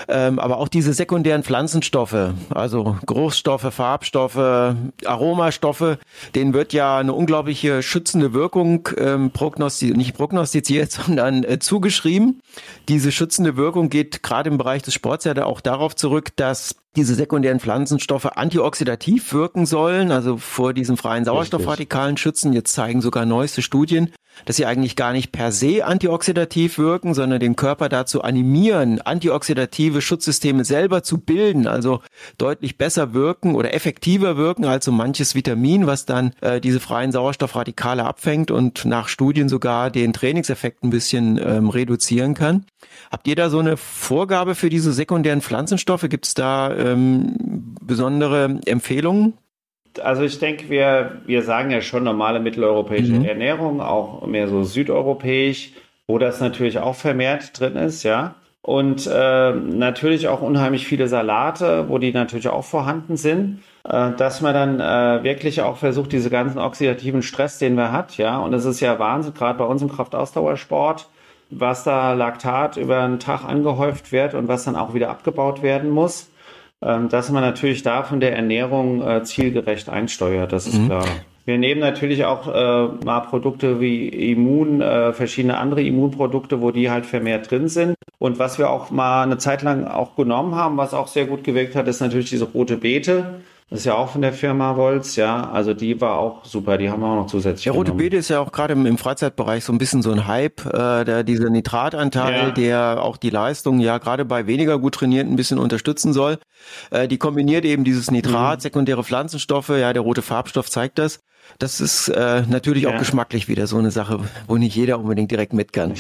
ähm, 0.09 0.41
aber 0.41 0.57
auch 0.57 0.67
diese 0.67 0.93
sekundären 0.93 1.45
Pflanzenstoffe, 1.45 2.33
also 2.53 2.97
Geruchsstoffe, 3.07 3.73
Farbstoffe, 3.73 4.75
Aromastoffe, 5.05 5.99
denen 6.35 6.53
wird 6.53 6.73
ja 6.73 6.99
eine 6.99 7.13
unglaubliche 7.13 7.81
schützende 7.81 8.35
Wirkung 8.35 8.89
ähm, 8.99 9.31
prognostiziert, 9.31 9.97
nicht 9.97 10.16
prognostiziert, 10.17 10.91
sondern 11.07 11.45
äh, 11.45 11.59
zugeschrieben. 11.59 12.41
Diese 12.89 13.13
schützende 13.13 13.57
Wirkung 13.57 13.89
geht 13.91 14.23
gerade 14.23 14.51
im 14.51 14.59
Bereich 14.59 14.83
des 14.83 14.95
Sports 14.95 15.25
ja 15.25 15.45
auch 15.45 15.61
darauf 15.61 15.95
zurück, 15.95 16.31
dass 16.37 16.75
diese 16.97 17.15
sekundären 17.15 17.61
Pflanzenstoffe 17.61 18.27
antioxidativ 18.37 19.33
wirken 19.33 19.67
sollen, 19.67 20.11
also 20.11 20.39
vor 20.39 20.73
diesen 20.73 20.97
freien 20.97 21.25
Sauerstoffradikalen 21.25 22.17
schützen. 22.17 22.53
Jetzt 22.53 22.73
zeigen 22.73 23.03
sogar 23.03 23.27
neueste 23.27 23.63
Studien, 23.63 24.11
dass 24.45 24.57
sie 24.57 24.67
eigentlich 24.67 24.97
gar 24.97 25.13
nicht 25.13 25.33
per 25.33 25.53
se 25.53 25.85
antioxidativ 25.85 26.79
wirken, 26.79 27.15
sondern 27.15 27.41
den 27.41 27.57
Körper 27.57 27.89
dazu 27.89 28.23
animieren, 28.23 29.01
antioxidative 29.01 30.03
Schutzsysteme 30.03 30.65
selber 30.65 31.03
zu 31.03 31.19
bilden, 31.19 31.67
also 31.67 32.01
deutlich 32.39 32.77
besser 32.77 33.15
wirken 33.15 33.55
oder 33.55 33.73
effektiver 33.73 34.37
wirken 34.37 34.65
als 34.65 34.85
so 34.85 34.93
manches 34.93 35.35
Vitamin, 35.35 35.87
was 35.87 36.05
dann 36.05 36.33
äh, 36.41 36.61
diese 36.61 36.81
freien 36.81 37.13
Sauerstoffradikale 37.13 38.05
abfängt 38.05 38.51
und 38.51 38.85
nach 38.85 39.09
Studien 39.09 39.49
sogar 39.49 39.91
den 39.91 40.13
Trainingseffekt 40.13 40.85
ein 40.85 40.91
bisschen 40.91 41.41
ähm, 41.43 41.71
reduzieren 41.71 42.35
kann. 42.35 42.67
Habt 43.11 43.27
ihr 43.27 43.37
da 43.37 43.51
so 43.51 43.59
eine 43.59 43.77
Vorgabe 43.77 44.55
für 44.55 44.69
diese 44.69 44.93
sekundären 44.93 45.41
Pflanzenstoffe? 45.41 46.07
Gibt 46.09 46.27
es 46.27 46.35
da 46.35 46.75
ähm, 46.93 47.75
besondere 47.83 48.61
Empfehlungen? 48.67 49.35
Also 50.03 50.23
ich 50.23 50.39
denke, 50.39 50.69
wir, 50.69 51.23
wir 51.27 51.43
sagen 51.43 51.71
ja 51.71 51.81
schon 51.81 52.05
normale 52.05 52.41
mitteleuropäische 52.41 53.13
mhm. 53.13 53.25
Ernährung, 53.25 53.81
auch 53.81 54.27
mehr 54.27 54.49
so 54.49 54.63
südeuropäisch, 54.63 55.73
wo 56.07 56.19
das 56.19 56.41
natürlich 56.41 56.79
auch 56.79 56.95
vermehrt 56.95 57.59
drin 57.59 57.77
ist, 57.77 58.03
ja. 58.03 58.35
Und 58.63 59.07
äh, 59.07 59.53
natürlich 59.53 60.27
auch 60.27 60.43
unheimlich 60.43 60.89
viele 60.89 61.07
Salate, 61.07 61.89
wo 61.89 61.99
die 61.99 62.13
natürlich 62.13 62.49
auch 62.49 62.65
vorhanden 62.65 63.17
sind, 63.17 63.61
äh, 63.85 64.11
dass 64.17 64.41
man 64.41 64.55
dann 64.55 64.81
äh, 64.81 65.23
wirklich 65.23 65.63
auch 65.63 65.77
versucht, 65.77 66.11
diese 66.11 66.31
ganzen 66.31 66.59
oxidativen 66.59 67.23
Stress, 67.23 67.59
den 67.59 67.77
wir 67.77 67.93
hat, 67.93 68.17
ja. 68.17 68.39
Und 68.39 68.51
das 68.51 68.65
ist 68.65 68.81
ja 68.81 68.99
Wahnsinn, 68.99 69.35
gerade 69.35 69.59
bei 69.59 69.65
uns 69.65 69.83
im 69.83 69.89
Kraftausdauersport, 69.89 71.09
was 71.51 71.85
da 71.85 72.13
Laktat 72.15 72.77
über 72.77 73.03
einen 73.03 73.21
Tag 73.21 73.45
angehäuft 73.45 74.11
wird 74.11 74.35
und 74.35 74.49
was 74.49 74.65
dann 74.65 74.75
auch 74.75 74.95
wieder 74.95 75.11
abgebaut 75.11 75.63
werden 75.63 75.91
muss, 75.91 76.29
dass 76.81 77.31
man 77.31 77.43
natürlich 77.43 77.83
da 77.83 78.03
von 78.03 78.21
der 78.21 78.37
Ernährung 78.37 79.07
äh, 79.07 79.23
zielgerecht 79.25 79.89
einsteuert, 79.89 80.53
das 80.53 80.67
ist 80.67 80.79
mhm. 80.79 80.87
klar. 80.87 81.05
Wir 81.47 81.59
nehmen 81.59 81.81
natürlich 81.81 82.25
auch 82.25 82.49
äh, 82.49 83.05
mal 83.05 83.21
Produkte 83.21 83.81
wie 83.81 84.09
Immun, 84.09 84.81
äh, 84.81 85.13
verschiedene 85.13 85.59
andere 85.59 85.81
Immunprodukte, 85.81 86.61
wo 86.61 86.73
die 86.73 86.91
halt 86.91 87.07
vermehrt 87.07 87.51
drin 87.51 87.69
sind. 87.69 87.95
Und 88.19 88.41
was 88.41 88.59
wir 88.59 88.69
auch 88.69 88.91
mal 88.91 89.23
eine 89.23 89.39
Zeit 89.39 89.63
lang 89.63 89.85
auch 89.85 90.17
genommen 90.17 90.57
haben, 90.57 90.77
was 90.77 90.93
auch 90.93 91.07
sehr 91.07 91.27
gut 91.27 91.45
gewirkt 91.45 91.77
hat, 91.77 91.87
ist 91.87 92.01
natürlich 92.01 92.31
diese 92.31 92.47
rote 92.47 92.77
Beete. 92.77 93.43
Das 93.69 93.81
ist 93.81 93.85
ja 93.85 93.95
auch 93.97 94.11
von 94.11 94.23
der 94.23 94.33
Firma 94.33 94.77
Wolz, 94.77 95.17
ja. 95.17 95.51
Also 95.51 95.75
die 95.75 96.01
war 96.01 96.19
auch 96.19 96.45
super, 96.45 96.79
die 96.79 96.89
haben 96.89 97.01
wir 97.01 97.09
auch 97.09 97.17
noch 97.17 97.27
zusätzlich. 97.27 97.65
Ja, 97.65 97.73
Rote 97.73 97.95
Beete 97.95 98.17
ist 98.17 98.29
ja 98.29 98.39
auch 98.39 98.53
gerade 98.53 98.75
im, 98.75 98.87
im, 98.87 98.97
Freizeitbereich 98.97 99.65
so 99.65 99.73
ein 99.73 99.79
bisschen 99.79 100.03
so 100.03 100.13
ein 100.13 100.29
Hype, 100.29 100.65
äh, 100.67 101.05
der, 101.05 101.25
dieser 101.25 101.51
Nitratanteil, 101.51 102.49
ja. 102.49 102.51
der 102.53 103.03
auch 103.03 103.17
die 103.17 103.31
Leistung 103.31 103.81
ja 103.81 103.99
gerade 103.99 104.25
bei 104.25 104.47
weniger 104.47 104.79
gut 104.79 104.95
trainierten 104.95 105.33
ein 105.33 105.37
bisschen 105.37 105.59
unterstützen 105.59 106.13
soll. 106.13 106.39
Äh, 106.93 107.09
die 107.09 107.19
kombiniert 107.19 107.65
eben 107.65 107.83
dieses 107.83 108.09
Nitrat, 108.09 108.59
mhm. 108.59 108.63
sekundäre 108.63 109.03
Pflanzenstoffe, 109.03 109.71
ja, 109.71 109.93
der 109.93 110.03
rote 110.03 110.23
Farbstoff 110.23 110.71
zeigt 110.71 111.01
das. 111.01 111.19
Das 111.59 111.81
ist 111.81 112.07
äh, 112.07 112.43
natürlich 112.49 112.85
ja. 112.85 112.91
auch 112.91 112.99
geschmacklich 112.99 113.49
wieder 113.49 113.67
so 113.67 113.79
eine 113.79 113.91
Sache, 113.91 114.21
wo 114.47 114.57
nicht 114.59 114.77
jeder 114.77 115.01
unbedingt 115.01 115.33
direkt 115.33 115.53
mit 115.53 115.73
kann. 115.73 115.95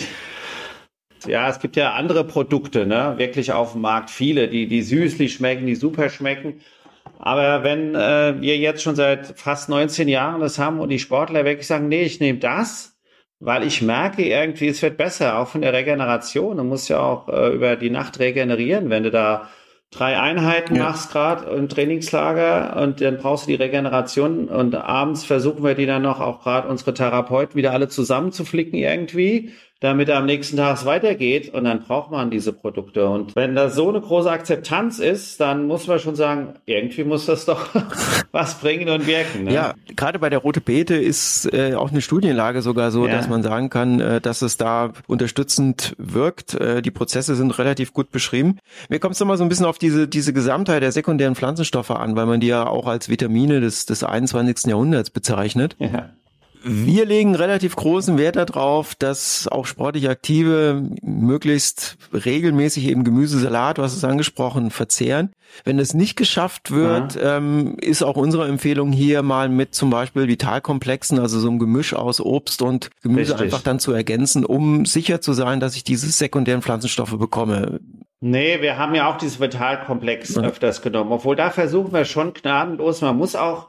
Ja, 1.26 1.48
es 1.48 1.58
gibt 1.58 1.74
ja 1.74 1.94
andere 1.94 2.22
Produkte, 2.22 2.86
ne? 2.86 3.14
Wirklich 3.16 3.52
auf 3.52 3.72
dem 3.72 3.80
Markt 3.80 4.10
viele, 4.10 4.46
die, 4.48 4.68
die 4.68 4.82
süßlich 4.82 5.34
schmecken, 5.34 5.66
die 5.66 5.74
super 5.74 6.10
schmecken. 6.10 6.60
Aber 7.18 7.64
wenn 7.64 7.94
äh, 7.94 8.40
wir 8.40 8.56
jetzt 8.56 8.82
schon 8.82 8.96
seit 8.96 9.38
fast 9.38 9.68
19 9.68 10.08
Jahren 10.08 10.40
das 10.40 10.58
haben 10.58 10.80
und 10.80 10.90
die 10.90 10.98
Sportler 10.98 11.44
wirklich 11.44 11.66
sagen, 11.66 11.88
nee, 11.88 12.02
ich 12.02 12.20
nehme 12.20 12.38
das, 12.38 12.98
weil 13.38 13.66
ich 13.66 13.82
merke 13.82 14.24
irgendwie, 14.24 14.68
es 14.68 14.82
wird 14.82 14.96
besser, 14.96 15.38
auch 15.38 15.48
von 15.48 15.62
der 15.62 15.72
Regeneration. 15.72 16.56
Du 16.56 16.64
musst 16.64 16.88
ja 16.88 17.00
auch 17.00 17.28
äh, 17.28 17.48
über 17.50 17.76
die 17.76 17.90
Nacht 17.90 18.18
regenerieren, 18.18 18.90
wenn 18.90 19.02
du 19.02 19.10
da 19.10 19.48
drei 19.90 20.18
Einheiten 20.18 20.74
ja. 20.74 20.84
machst 20.84 21.12
gerade 21.12 21.50
im 21.54 21.68
Trainingslager 21.68 22.76
und 22.82 23.00
dann 23.00 23.18
brauchst 23.18 23.46
du 23.46 23.50
die 23.50 23.62
Regeneration 23.62 24.48
und 24.48 24.74
abends 24.74 25.24
versuchen 25.24 25.64
wir 25.64 25.74
die 25.74 25.86
dann 25.86 26.02
noch 26.02 26.20
auch 26.20 26.42
gerade 26.42 26.68
unsere 26.68 26.92
Therapeuten 26.92 27.56
wieder 27.56 27.72
alle 27.72 27.88
zusammenzuflicken 27.88 28.78
irgendwie 28.78 29.52
damit 29.80 30.08
am 30.08 30.24
nächsten 30.24 30.56
Tag 30.56 30.86
weitergeht 30.86 31.52
und 31.52 31.64
dann 31.64 31.82
braucht 31.82 32.10
man 32.10 32.30
diese 32.30 32.52
Produkte. 32.52 33.08
Und 33.08 33.36
wenn 33.36 33.54
da 33.54 33.68
so 33.68 33.90
eine 33.90 34.00
große 34.00 34.30
Akzeptanz 34.30 34.98
ist, 34.98 35.38
dann 35.38 35.66
muss 35.66 35.86
man 35.86 35.98
schon 35.98 36.16
sagen, 36.16 36.54
irgendwie 36.64 37.04
muss 37.04 37.26
das 37.26 37.44
doch 37.44 37.68
was 38.32 38.58
bringen 38.58 38.88
und 38.88 39.06
wirken. 39.06 39.44
Ne? 39.44 39.52
Ja, 39.52 39.74
gerade 39.94 40.18
bei 40.18 40.30
der 40.30 40.38
Rote 40.38 40.62
Beete 40.62 40.96
ist 40.96 41.52
äh, 41.52 41.74
auch 41.74 41.90
eine 41.90 42.00
Studienlage 42.00 42.62
sogar 42.62 42.90
so, 42.90 43.06
ja. 43.06 43.12
dass 43.12 43.28
man 43.28 43.42
sagen 43.42 43.68
kann, 43.68 44.00
äh, 44.00 44.20
dass 44.20 44.40
es 44.40 44.56
da 44.56 44.92
unterstützend 45.08 45.94
wirkt. 45.98 46.54
Äh, 46.54 46.80
die 46.80 46.90
Prozesse 46.90 47.36
sind 47.36 47.58
relativ 47.58 47.92
gut 47.92 48.10
beschrieben. 48.10 48.58
Mir 48.88 48.98
kommt 48.98 49.14
es 49.14 49.20
nochmal 49.20 49.36
so 49.36 49.44
ein 49.44 49.50
bisschen 49.50 49.66
auf 49.66 49.78
diese, 49.78 50.08
diese 50.08 50.32
Gesamtheit 50.32 50.82
der 50.82 50.92
sekundären 50.92 51.34
Pflanzenstoffe 51.34 51.90
an, 51.90 52.16
weil 52.16 52.24
man 52.24 52.40
die 52.40 52.46
ja 52.46 52.66
auch 52.66 52.86
als 52.86 53.10
Vitamine 53.10 53.60
des, 53.60 53.84
des 53.84 54.02
21. 54.02 54.70
Jahrhunderts 54.70 55.10
bezeichnet. 55.10 55.76
Ja. 55.78 56.10
Wir 56.62 57.04
legen 57.04 57.34
relativ 57.34 57.76
großen 57.76 58.18
Wert 58.18 58.36
darauf, 58.36 58.94
dass 58.94 59.48
auch 59.48 59.66
sportlich 59.66 60.08
Aktive 60.08 60.82
möglichst 61.02 61.96
regelmäßig 62.12 62.86
eben 62.86 63.04
Gemüsesalat, 63.04 63.78
was 63.78 63.94
ist 63.94 64.04
angesprochen, 64.04 64.70
verzehren. 64.70 65.32
Wenn 65.64 65.78
es 65.78 65.94
nicht 65.94 66.16
geschafft 66.16 66.70
wird, 66.70 67.14
ja. 67.14 67.36
ähm, 67.36 67.76
ist 67.80 68.02
auch 68.02 68.16
unsere 68.16 68.48
Empfehlung 68.48 68.92
hier 68.92 69.22
mal 69.22 69.48
mit 69.48 69.74
zum 69.74 69.90
Beispiel 69.90 70.28
Vitalkomplexen, 70.28 71.18
also 71.18 71.38
so 71.38 71.48
ein 71.48 71.58
Gemisch 71.58 71.94
aus 71.94 72.20
Obst 72.20 72.62
und 72.62 72.90
Gemüse 73.02 73.32
Richtig. 73.32 73.44
einfach 73.44 73.62
dann 73.62 73.78
zu 73.78 73.92
ergänzen, 73.92 74.44
um 74.44 74.84
sicher 74.86 75.20
zu 75.20 75.32
sein, 75.32 75.60
dass 75.60 75.76
ich 75.76 75.84
diese 75.84 76.08
sekundären 76.08 76.62
Pflanzenstoffe 76.62 77.16
bekomme. 77.18 77.80
Nee, 78.20 78.60
wir 78.62 78.78
haben 78.78 78.94
ja 78.94 79.08
auch 79.08 79.18
dieses 79.18 79.40
Vitalkomplex 79.40 80.34
ja. 80.34 80.42
öfters 80.42 80.82
genommen. 80.82 81.12
Obwohl 81.12 81.36
da 81.36 81.50
versuchen 81.50 81.92
wir 81.92 82.04
schon 82.04 82.32
gnadenlos. 82.32 83.02
Man 83.02 83.16
muss 83.16 83.36
auch 83.36 83.68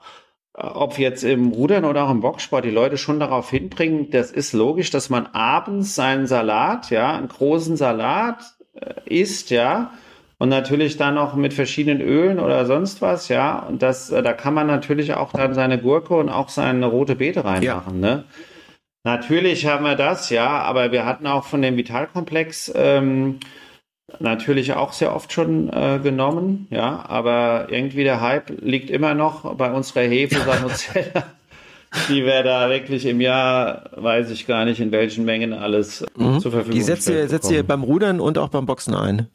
ob 0.58 0.98
jetzt 0.98 1.24
im 1.24 1.50
Rudern 1.50 1.86
oder 1.86 2.06
auch 2.06 2.12
im 2.12 2.22
Boxsport 2.22 2.66
die 2.66 2.72
Leute 2.72 2.98
schon 2.98 3.20
darauf 3.20 3.50
hinbringen, 3.52 4.10
das 4.10 4.32
ist 4.32 4.54
logisch, 4.54 4.90
dass 4.90 5.10
man 5.10 5.28
abends 5.28 5.94
seinen 5.94 6.26
Salat, 6.26 6.90
ja, 6.90 7.16
einen 7.16 7.28
großen 7.28 7.78
Salat 7.78 8.40
äh, 8.74 8.94
isst, 9.06 9.52
ja, 9.52 9.92
und 10.40 10.50
natürlich 10.50 10.98
dann 10.98 11.14
noch 11.14 11.36
mit 11.36 11.54
verschiedenen 11.54 12.02
Ölen 12.02 12.40
oder 12.40 12.66
sonst 12.66 13.04
was, 13.04 13.28
ja, 13.28 13.60
und 13.60 13.84
das, 13.84 14.10
äh, 14.10 14.24
da 14.24 14.34
kann 14.34 14.56
man 14.56 14.66
natürlich 14.66 15.14
auch 15.14 15.32
dann 15.32 15.54
seine 15.54 15.78
Gurke 15.78 16.16
und 16.16 16.30
auch 16.30 16.50
seine 16.50 16.88
rote 16.88 17.16
Beete 17.16 17.46
reinmachen, 17.46 18.02
ja. 18.02 18.16
ne? 18.16 18.24
Natürlich 19.04 19.66
haben 19.68 19.86
wir 19.86 19.96
das, 19.96 20.32
ja, 20.32 20.48
aber 20.48 20.92
wir 20.92 21.06
hatten 21.06 21.28
auch 21.28 21.46
von 21.46 21.62
dem 21.62 21.78
Vitalkomplex 21.78 22.74
ähm, 22.76 23.40
natürlich 24.20 24.74
auch 24.74 24.94
sehr 24.94 25.16
oft 25.16 25.32
schon 25.34 25.70
äh, 25.70 26.00
genommen, 26.02 26.68
ja, 26.70 27.04
aber 27.08 27.68
irgendwie 27.70 28.04
der 28.04 28.22
Hype 28.22 28.50
liegt 28.62 28.90
immer 28.90 29.14
noch 29.14 29.56
bei 29.56 29.72
unserer 29.72 30.02
Hefe 30.02 30.40
Sanozella, 30.40 31.24
die 32.10 32.24
wir 32.24 32.44
da 32.44 32.70
wirklich 32.70 33.06
im 33.06 33.22
Jahr, 33.22 33.90
weiß 33.96 34.32
ich 34.32 34.48
gar 34.48 34.66
nicht, 34.66 34.80
in 34.80 34.92
welchen 34.92 35.26
Mengen 35.26 35.54
alles 35.54 36.06
mhm. 36.16 36.40
zur 36.40 36.52
Verfügung 36.52 36.78
Die 36.78 36.84
setzt 36.84 37.10
ihr, 37.10 37.28
setzt 37.28 37.52
ihr 37.52 37.64
beim 37.64 37.84
Rudern 37.84 38.20
und 38.20 38.38
auch 38.38 38.50
beim 38.50 38.66
Boxen 38.66 38.96
ein? 38.96 39.28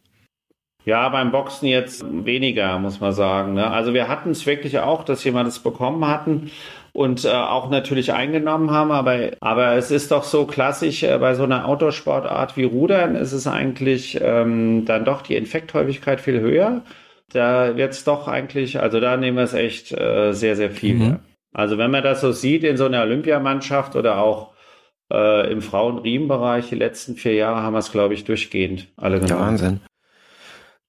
Ja, 0.85 1.09
beim 1.11 1.31
Boxen 1.31 1.69
jetzt 1.69 2.05
weniger, 2.25 2.79
muss 2.81 2.99
man 2.99 3.13
sagen. 3.13 3.55
Ne? 3.55 3.71
Also 3.71 3.95
wir 3.95 4.09
hatten 4.09 4.31
es 4.31 4.47
wirklich 4.47 4.81
auch, 4.81 5.05
dass 5.05 5.23
jemand 5.23 5.49
es 5.49 5.61
bekommen 5.61 6.05
hatten 6.07 6.51
und 6.93 7.25
äh, 7.25 7.29
auch 7.31 7.71
natürlich 7.71 8.13
eingenommen 8.13 8.71
haben. 8.71 8.93
Aber, 8.93 9.31
aber 9.41 9.75
es 9.75 9.91
ist 9.91 10.11
doch 10.11 10.25
so 10.25 10.47
klassisch 10.47 11.03
äh, 11.03 11.19
bei 11.19 11.35
so 11.35 11.45
einer 11.45 11.67
Outdoor-Sportart 11.67 12.57
wie 12.57 12.65
Rudern 12.65 13.17
ist 13.17 13.33
es 13.33 13.47
eigentlich 13.47 14.19
ähm, 14.21 14.85
dann 14.85 15.05
doch 15.05 15.23
die 15.23 15.37
Infekthäufigkeit 15.37 16.21
viel 16.21 16.41
höher. 16.41 16.83
Da 17.33 17.77
wird's 17.77 18.05
doch 18.05 18.29
eigentlich, 18.29 18.81
also 18.81 19.01
da 19.01 19.17
nehmen 19.17 19.39
wir 19.39 19.45
es 19.45 19.55
echt 19.55 19.93
äh, 19.93 20.33
sehr, 20.33 20.55
sehr 20.55 20.71
viel. 20.71 20.95
Mhm. 20.95 21.19
Also 21.55 21.79
wenn 21.79 21.91
man 21.91 22.03
das 22.03 22.21
so 22.21 22.33
sieht 22.33 22.65
in 22.65 22.77
so 22.77 22.85
einer 22.85 23.03
Olympiamannschaft 23.03 23.97
oder 23.97 24.19
auch 24.19 24.53
äh, 25.11 25.51
im 25.51 25.63
Frauen-Riemen-Bereich, 25.63 26.69
die 26.69 26.75
letzten 26.75 27.15
vier 27.15 27.35
Jahre 27.35 27.63
haben 27.63 27.73
wir 27.73 27.79
es, 27.79 27.93
glaube 27.93 28.15
ich, 28.15 28.25
durchgehend 28.25 28.89
alle 28.97 29.21
genommen. 29.21 29.41
Wahnsinn 29.41 29.81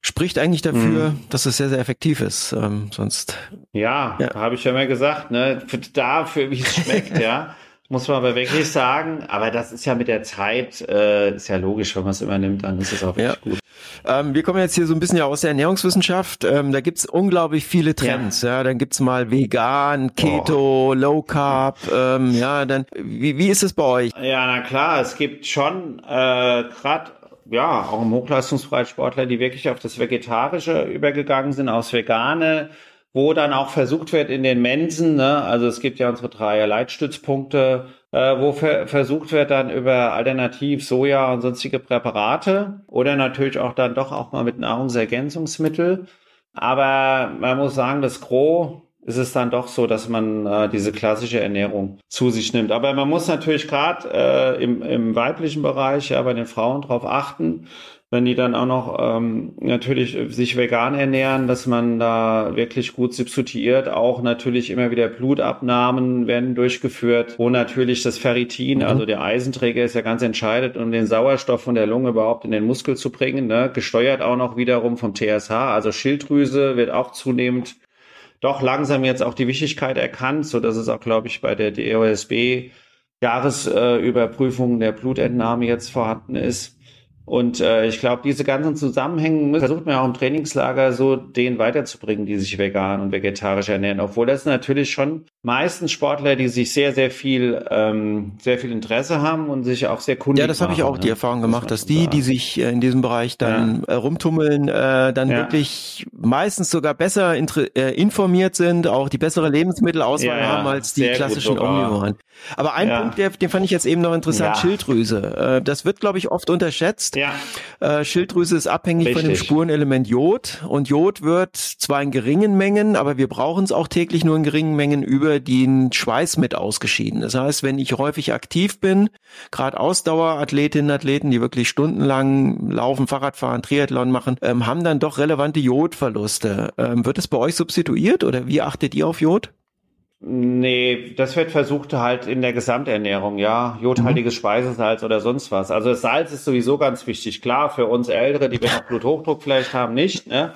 spricht 0.04 0.38
eigentlich 0.38 0.62
dafür, 0.62 1.12
mhm. 1.12 1.20
dass 1.30 1.48
es 1.48 1.58
sehr, 1.58 1.70
sehr 1.70 1.80
effektiv 1.80 2.22
ist. 2.22 2.54
Ähm, 2.54 2.90
sonst. 2.92 3.38
Ja, 3.72 4.18
ja. 4.20 4.36
habe 4.36 4.56
ich 4.56 4.64
ja 4.64 4.74
mal 4.74 4.86
gesagt, 4.86 5.32
ne? 5.32 5.64
Für, 5.66 5.78
dafür, 5.78 6.52
wie 6.52 6.62
es 6.62 6.76
schmeckt, 6.76 7.18
ja. 7.18 7.56
Muss 7.90 8.08
man 8.08 8.18
aber 8.18 8.36
wirklich 8.36 8.72
sagen. 8.72 9.24
Aber 9.28 9.52
das 9.52 9.72
ist 9.72 9.86
ja 9.86 9.94
mit 9.94 10.08
der 10.08 10.24
Zeit, 10.24 10.82
äh, 10.82 11.36
ist 11.36 11.48
ja 11.48 11.58
logisch, 11.58 11.96
wenn 11.96 12.04
man 12.04 12.12
es 12.12 12.22
immer 12.22 12.38
nimmt, 12.38 12.64
dann 12.64 12.80
ist 12.80 12.92
es 12.92 13.04
auch 13.04 13.16
wirklich 13.16 13.46
ja. 13.46 13.52
gut. 13.52 13.60
Ähm, 14.06 14.34
wir 14.34 14.42
kommen 14.42 14.60
jetzt 14.60 14.76
hier 14.76 14.88
so 14.88 14.94
ein 14.94 15.00
bisschen 15.00 15.18
ja 15.18 15.26
aus 15.26 15.42
der 15.42 15.52
Ernährungswissenschaft. 15.52 16.44
Ähm, 16.44 16.72
da 16.72 16.82
gibt's 16.82 17.06
unglaublich 17.06 17.66
viele 17.66 17.94
Trends. 17.94 18.42
Ja, 18.42 18.58
ja 18.58 18.64
dann 18.64 18.78
gibt's 18.78 19.00
mal 19.00 19.32
vegan, 19.32 20.16
Keto, 20.16 20.90
oh. 20.90 20.94
Low 20.94 21.22
Carb. 21.22 21.78
Ähm, 21.94 22.34
ja, 22.34 22.66
dann 22.66 22.86
wie, 22.96 23.38
wie 23.38 23.50
ist 23.50 23.64
es 23.64 23.74
bei 23.74 23.84
euch? 23.84 24.12
Ja, 24.22 24.48
na 24.48 24.62
klar, 24.62 25.02
es 25.02 25.16
gibt 25.16 25.46
schon 25.46 26.00
äh, 26.00 26.64
gerade 26.82 27.12
ja, 27.54 27.84
auch 27.84 28.02
im 28.02 28.12
Hochleistungsbreitsportler, 28.12 29.28
die 29.28 29.40
wirklich 29.40 29.70
auf 29.70 29.80
das 29.80 30.00
Vegetarische 30.00 30.84
übergegangen 30.84 31.54
sind, 31.54 31.70
aus 31.70 31.94
Vegane, 31.94 32.72
wo 33.14 33.34
dann 33.34 33.54
auch 33.54 33.70
versucht 33.70 34.12
wird 34.12 34.32
in 34.32 34.42
den 34.42 34.62
Mensen, 34.62 35.16
ne, 35.16 35.44
also 35.44 35.68
es 35.68 35.80
gibt 35.80 36.00
ja 36.00 36.10
unsere 36.10 36.30
drei 36.30 36.66
Leitstützpunkte, 36.66 37.90
äh, 38.12 38.40
wo 38.40 38.54
ver 38.54 38.88
versucht 38.88 39.32
wird 39.32 39.52
dann 39.52 39.70
über 39.70 40.14
alternativ 40.14 40.86
Soja 40.86 41.32
und 41.32 41.42
sonstige 41.42 41.78
Präparate 41.80 42.82
oder 42.88 43.16
natürlich 43.16 43.60
auch 43.60 43.74
dann 43.74 43.94
doch 43.94 44.12
auch 44.12 44.32
mal 44.32 44.44
mit 44.44 44.58
Nahrungsergänzungsmittel. 44.58 46.08
Aber 46.54 47.32
man 47.40 47.58
muss 47.58 47.76
sagen, 47.76 48.02
das 48.02 48.22
Gros 48.22 48.82
ist 49.06 49.18
es 49.18 49.34
dann 49.34 49.52
doch 49.52 49.68
so, 49.68 49.88
dass 49.88 50.08
man 50.08 50.46
äh, 50.46 50.70
diese 50.70 50.92
klassische 50.92 51.40
Ernährung 51.40 52.00
zu 52.08 52.30
sich 52.30 52.54
nimmt. 52.54 52.72
Aber 52.72 52.94
man 52.94 53.10
muss 53.10 53.28
natürlich 53.28 53.68
gerade 53.68 54.10
äh, 54.14 54.64
im, 54.64 54.82
im 54.82 55.16
weiblichen 55.16 55.62
Bereich, 55.62 56.10
ja, 56.10 56.22
bei 56.22 56.34
den 56.34 56.46
Frauen 56.46 56.82
darauf 56.82 57.06
achten, 57.06 57.68
wenn 58.14 58.26
die 58.26 58.36
dann 58.36 58.54
auch 58.54 58.68
noch 58.68 58.98
ähm, 59.00 59.54
natürlich 59.60 60.16
sich 60.28 60.56
vegan 60.56 60.94
ernähren, 60.94 61.48
dass 61.48 61.66
man 61.66 61.98
da 61.98 62.52
wirklich 62.56 62.94
gut 62.94 63.16
substituiert. 63.16 63.90
Auch 63.90 64.22
natürlich 64.22 64.70
immer 64.70 64.92
wieder 64.92 65.08
Blutabnahmen 65.08 66.28
werden 66.28 66.54
durchgeführt, 66.54 67.40
wo 67.40 67.50
natürlich 67.50 68.04
das 68.04 68.20
Ferritin, 68.20 68.80
mhm. 68.80 68.86
also 68.86 69.08
der 69.08 69.24
Eisenträger, 69.24 69.84
ist 69.84 69.96
ja 69.96 70.02
ganz 70.02 70.22
entscheidend, 70.22 70.78
um 70.78 70.92
den 70.92 71.08
Sauerstoff 71.08 71.64
von 71.64 71.74
der 71.74 71.88
Lunge 71.88 72.10
überhaupt 72.10 72.46
in 72.46 72.52
den 72.52 72.66
Muskel 72.66 72.96
zu 72.96 73.12
bringen. 73.12 73.48
Ne? 73.48 73.72
Gesteuert 73.74 74.22
auch 74.22 74.38
noch 74.38 74.58
wiederum 74.58 74.98
vom 74.98 75.16
TSH, 75.16 75.50
also 75.50 75.92
Schilddrüse 75.92 76.78
wird 76.78 76.92
auch 76.92 77.14
zunehmend 77.14 77.78
doch 78.44 78.62
langsam 78.62 79.06
jetzt 79.06 79.24
auch 79.24 79.34
die 79.34 79.48
Wichtigkeit 79.48 79.98
erkannt, 79.98 80.46
so 80.46 80.60
dass 80.60 80.76
es 80.76 80.90
auch, 80.90 81.00
glaube 81.00 81.28
ich, 81.28 81.40
bei 81.40 81.56
der 81.56 81.72
DOSB 81.72 82.72
Jahresüberprüfung 83.22 84.76
äh, 84.76 84.80
der 84.80 84.92
Blutentnahme 84.92 85.66
jetzt 85.66 85.90
vorhanden 85.90 86.36
ist. 86.36 86.78
Und 87.26 87.62
äh, 87.62 87.86
ich 87.86 88.00
glaube, 88.00 88.22
diese 88.24 88.44
ganzen 88.44 88.76
Zusammenhänge 88.76 89.58
versucht 89.60 89.86
man 89.86 89.96
auch 89.96 90.06
im 90.06 90.14
Trainingslager 90.14 90.92
so 90.92 91.16
denen 91.16 91.58
weiterzubringen, 91.58 92.26
die 92.26 92.38
sich 92.38 92.58
vegan 92.58 93.00
und 93.00 93.12
vegetarisch 93.14 93.70
ernähren. 93.70 94.02
Obwohl 94.02 94.26
das 94.26 94.44
natürlich 94.46 94.92
schon 94.92 95.24
meistens 95.42 95.92
Sportler, 95.92 96.36
die 96.36 96.50
sich 96.50 96.74
sehr, 96.74 96.94
sehr 96.94 97.12
viel, 97.12 97.66
ähm, 97.70 98.34
sehr 98.42 98.60
viel 98.60 98.74
Interesse 98.74 99.22
haben 99.22 99.48
und 99.48 99.64
sich 99.64 99.88
auch 99.88 100.02
sehr 100.02 100.18
kundig 100.18 100.42
Ja, 100.42 100.48
das 100.48 100.60
habe 100.60 100.74
ich 100.74 100.84
auch 100.84 100.96
ne? 100.96 101.00
die 101.00 101.10
Erfahrung 101.10 101.42
gemacht, 101.42 101.72
dass 101.72 101.86
die, 101.86 102.08
die 102.08 102.22
sich 102.22 102.60
äh, 102.60 102.70
in 102.70 102.82
diesem 102.82 103.02
Bereich 103.02 103.38
dann 103.38 103.84
ja. 103.88 103.94
Äh, 103.94 103.96
rumtummeln, 103.96 104.68
äh, 104.68 105.14
dann 105.14 105.30
ja. 105.30 105.38
wirklich 105.38 106.06
meistens 106.12 106.70
sogar 106.70 106.94
besser 106.94 107.36
äh, 107.36 107.94
informiert 107.96 108.56
sind, 108.56 108.86
auch 108.86 109.08
die 109.08 109.18
bessere 109.18 109.50
Lebensmittelauswahl 109.50 110.40
ja, 110.40 110.46
haben 110.46 110.68
als 110.68 110.94
die 110.94 111.08
klassischen 111.12 111.58
Omnivoren. 111.58 112.16
Aber 112.58 112.74
ein 112.74 112.90
Punkt, 112.90 113.18
der, 113.18 113.30
den 113.30 113.50
fand 113.50 113.64
ich 113.64 113.72
jetzt 113.72 113.86
eben 113.86 114.02
noch 114.02 114.14
interessant, 114.14 114.58
Schilddrüse. 114.58 115.38
Äh, 115.38 115.62
das 115.62 115.86
wird, 115.86 116.02
glaube 116.02 116.18
ich, 116.18 116.30
oft 116.30 116.50
unterschätzt 116.50 117.13
ist. 117.16 117.22
Ja. 117.22 117.34
Äh, 117.80 118.06
Schilddrüse 118.06 118.56
ist 118.56 118.68
abhängig 118.68 119.08
Richtig. 119.08 119.22
von 119.22 119.30
dem 119.30 119.38
Spurenelement 119.38 120.08
Jod 120.08 120.64
und 120.68 120.90
Jod 120.90 121.22
wird 121.22 121.56
zwar 121.56 122.02
in 122.02 122.12
geringen 122.12 122.58
Mengen, 122.58 122.96
aber 122.96 123.18
wir 123.18 123.28
brauchen 123.28 123.64
es 123.64 123.72
auch 123.72 123.88
täglich 123.88 124.24
nur 124.24 124.36
in 124.36 124.44
geringen 124.44 124.76
Mengen 124.76 125.04
über 125.04 125.40
den 125.40 125.92
Schweiß 125.92 126.38
mit 126.38 126.56
ausgeschieden. 126.56 127.22
Das 127.22 127.36
heißt, 127.36 127.64
wenn 127.64 127.80
ich 127.80 127.94
häufig 127.94 128.34
aktiv 128.34 128.80
bin, 128.80 129.10
gerade 129.52 129.80
Ausdauerathletinnen, 129.80 130.92
Athleten, 130.92 131.32
die 131.32 131.42
wirklich 131.42 131.70
stundenlang 131.70 132.70
laufen, 132.70 133.08
Fahrrad 133.08 133.36
fahren, 133.36 133.62
Triathlon 133.62 134.12
machen, 134.12 134.38
ähm, 134.42 134.66
haben 134.66 134.84
dann 134.84 135.00
doch 135.00 135.18
relevante 135.18 135.60
Jodverluste. 135.60 136.74
Ähm, 136.78 137.06
wird 137.06 137.18
es 137.18 137.28
bei 137.28 137.38
euch 137.38 137.56
substituiert 137.56 138.24
oder 138.24 138.48
wie 138.48 138.62
achtet 138.62 138.96
ihr 138.96 139.08
auf 139.08 139.22
Jod? 139.22 139.52
Nee, 140.26 141.14
das 141.18 141.36
wird 141.36 141.52
versucht 141.52 141.92
halt 141.92 142.28
in 142.28 142.42
der 142.42 142.54
Gesamternährung, 142.54 143.38
ja. 143.40 143.78
Jodhaltiges 143.82 144.34
mhm. 144.36 144.38
Speisesalz 144.38 145.04
oder 145.04 145.20
sonst 145.20 145.52
was. 145.52 145.70
Also 145.70 145.90
das 145.90 146.00
Salz 146.00 146.32
ist 146.32 146.46
sowieso 146.46 146.78
ganz 146.78 147.06
wichtig. 147.08 147.42
Klar, 147.42 147.70
für 147.70 147.88
uns 147.88 148.08
Ältere, 148.08 148.48
die 148.48 148.62
wir 148.62 148.70
noch 148.70 148.86
Bluthochdruck 148.88 149.44
vielleicht 149.44 149.74
haben, 149.74 149.94
nicht, 149.94 150.28
ne? 150.28 150.54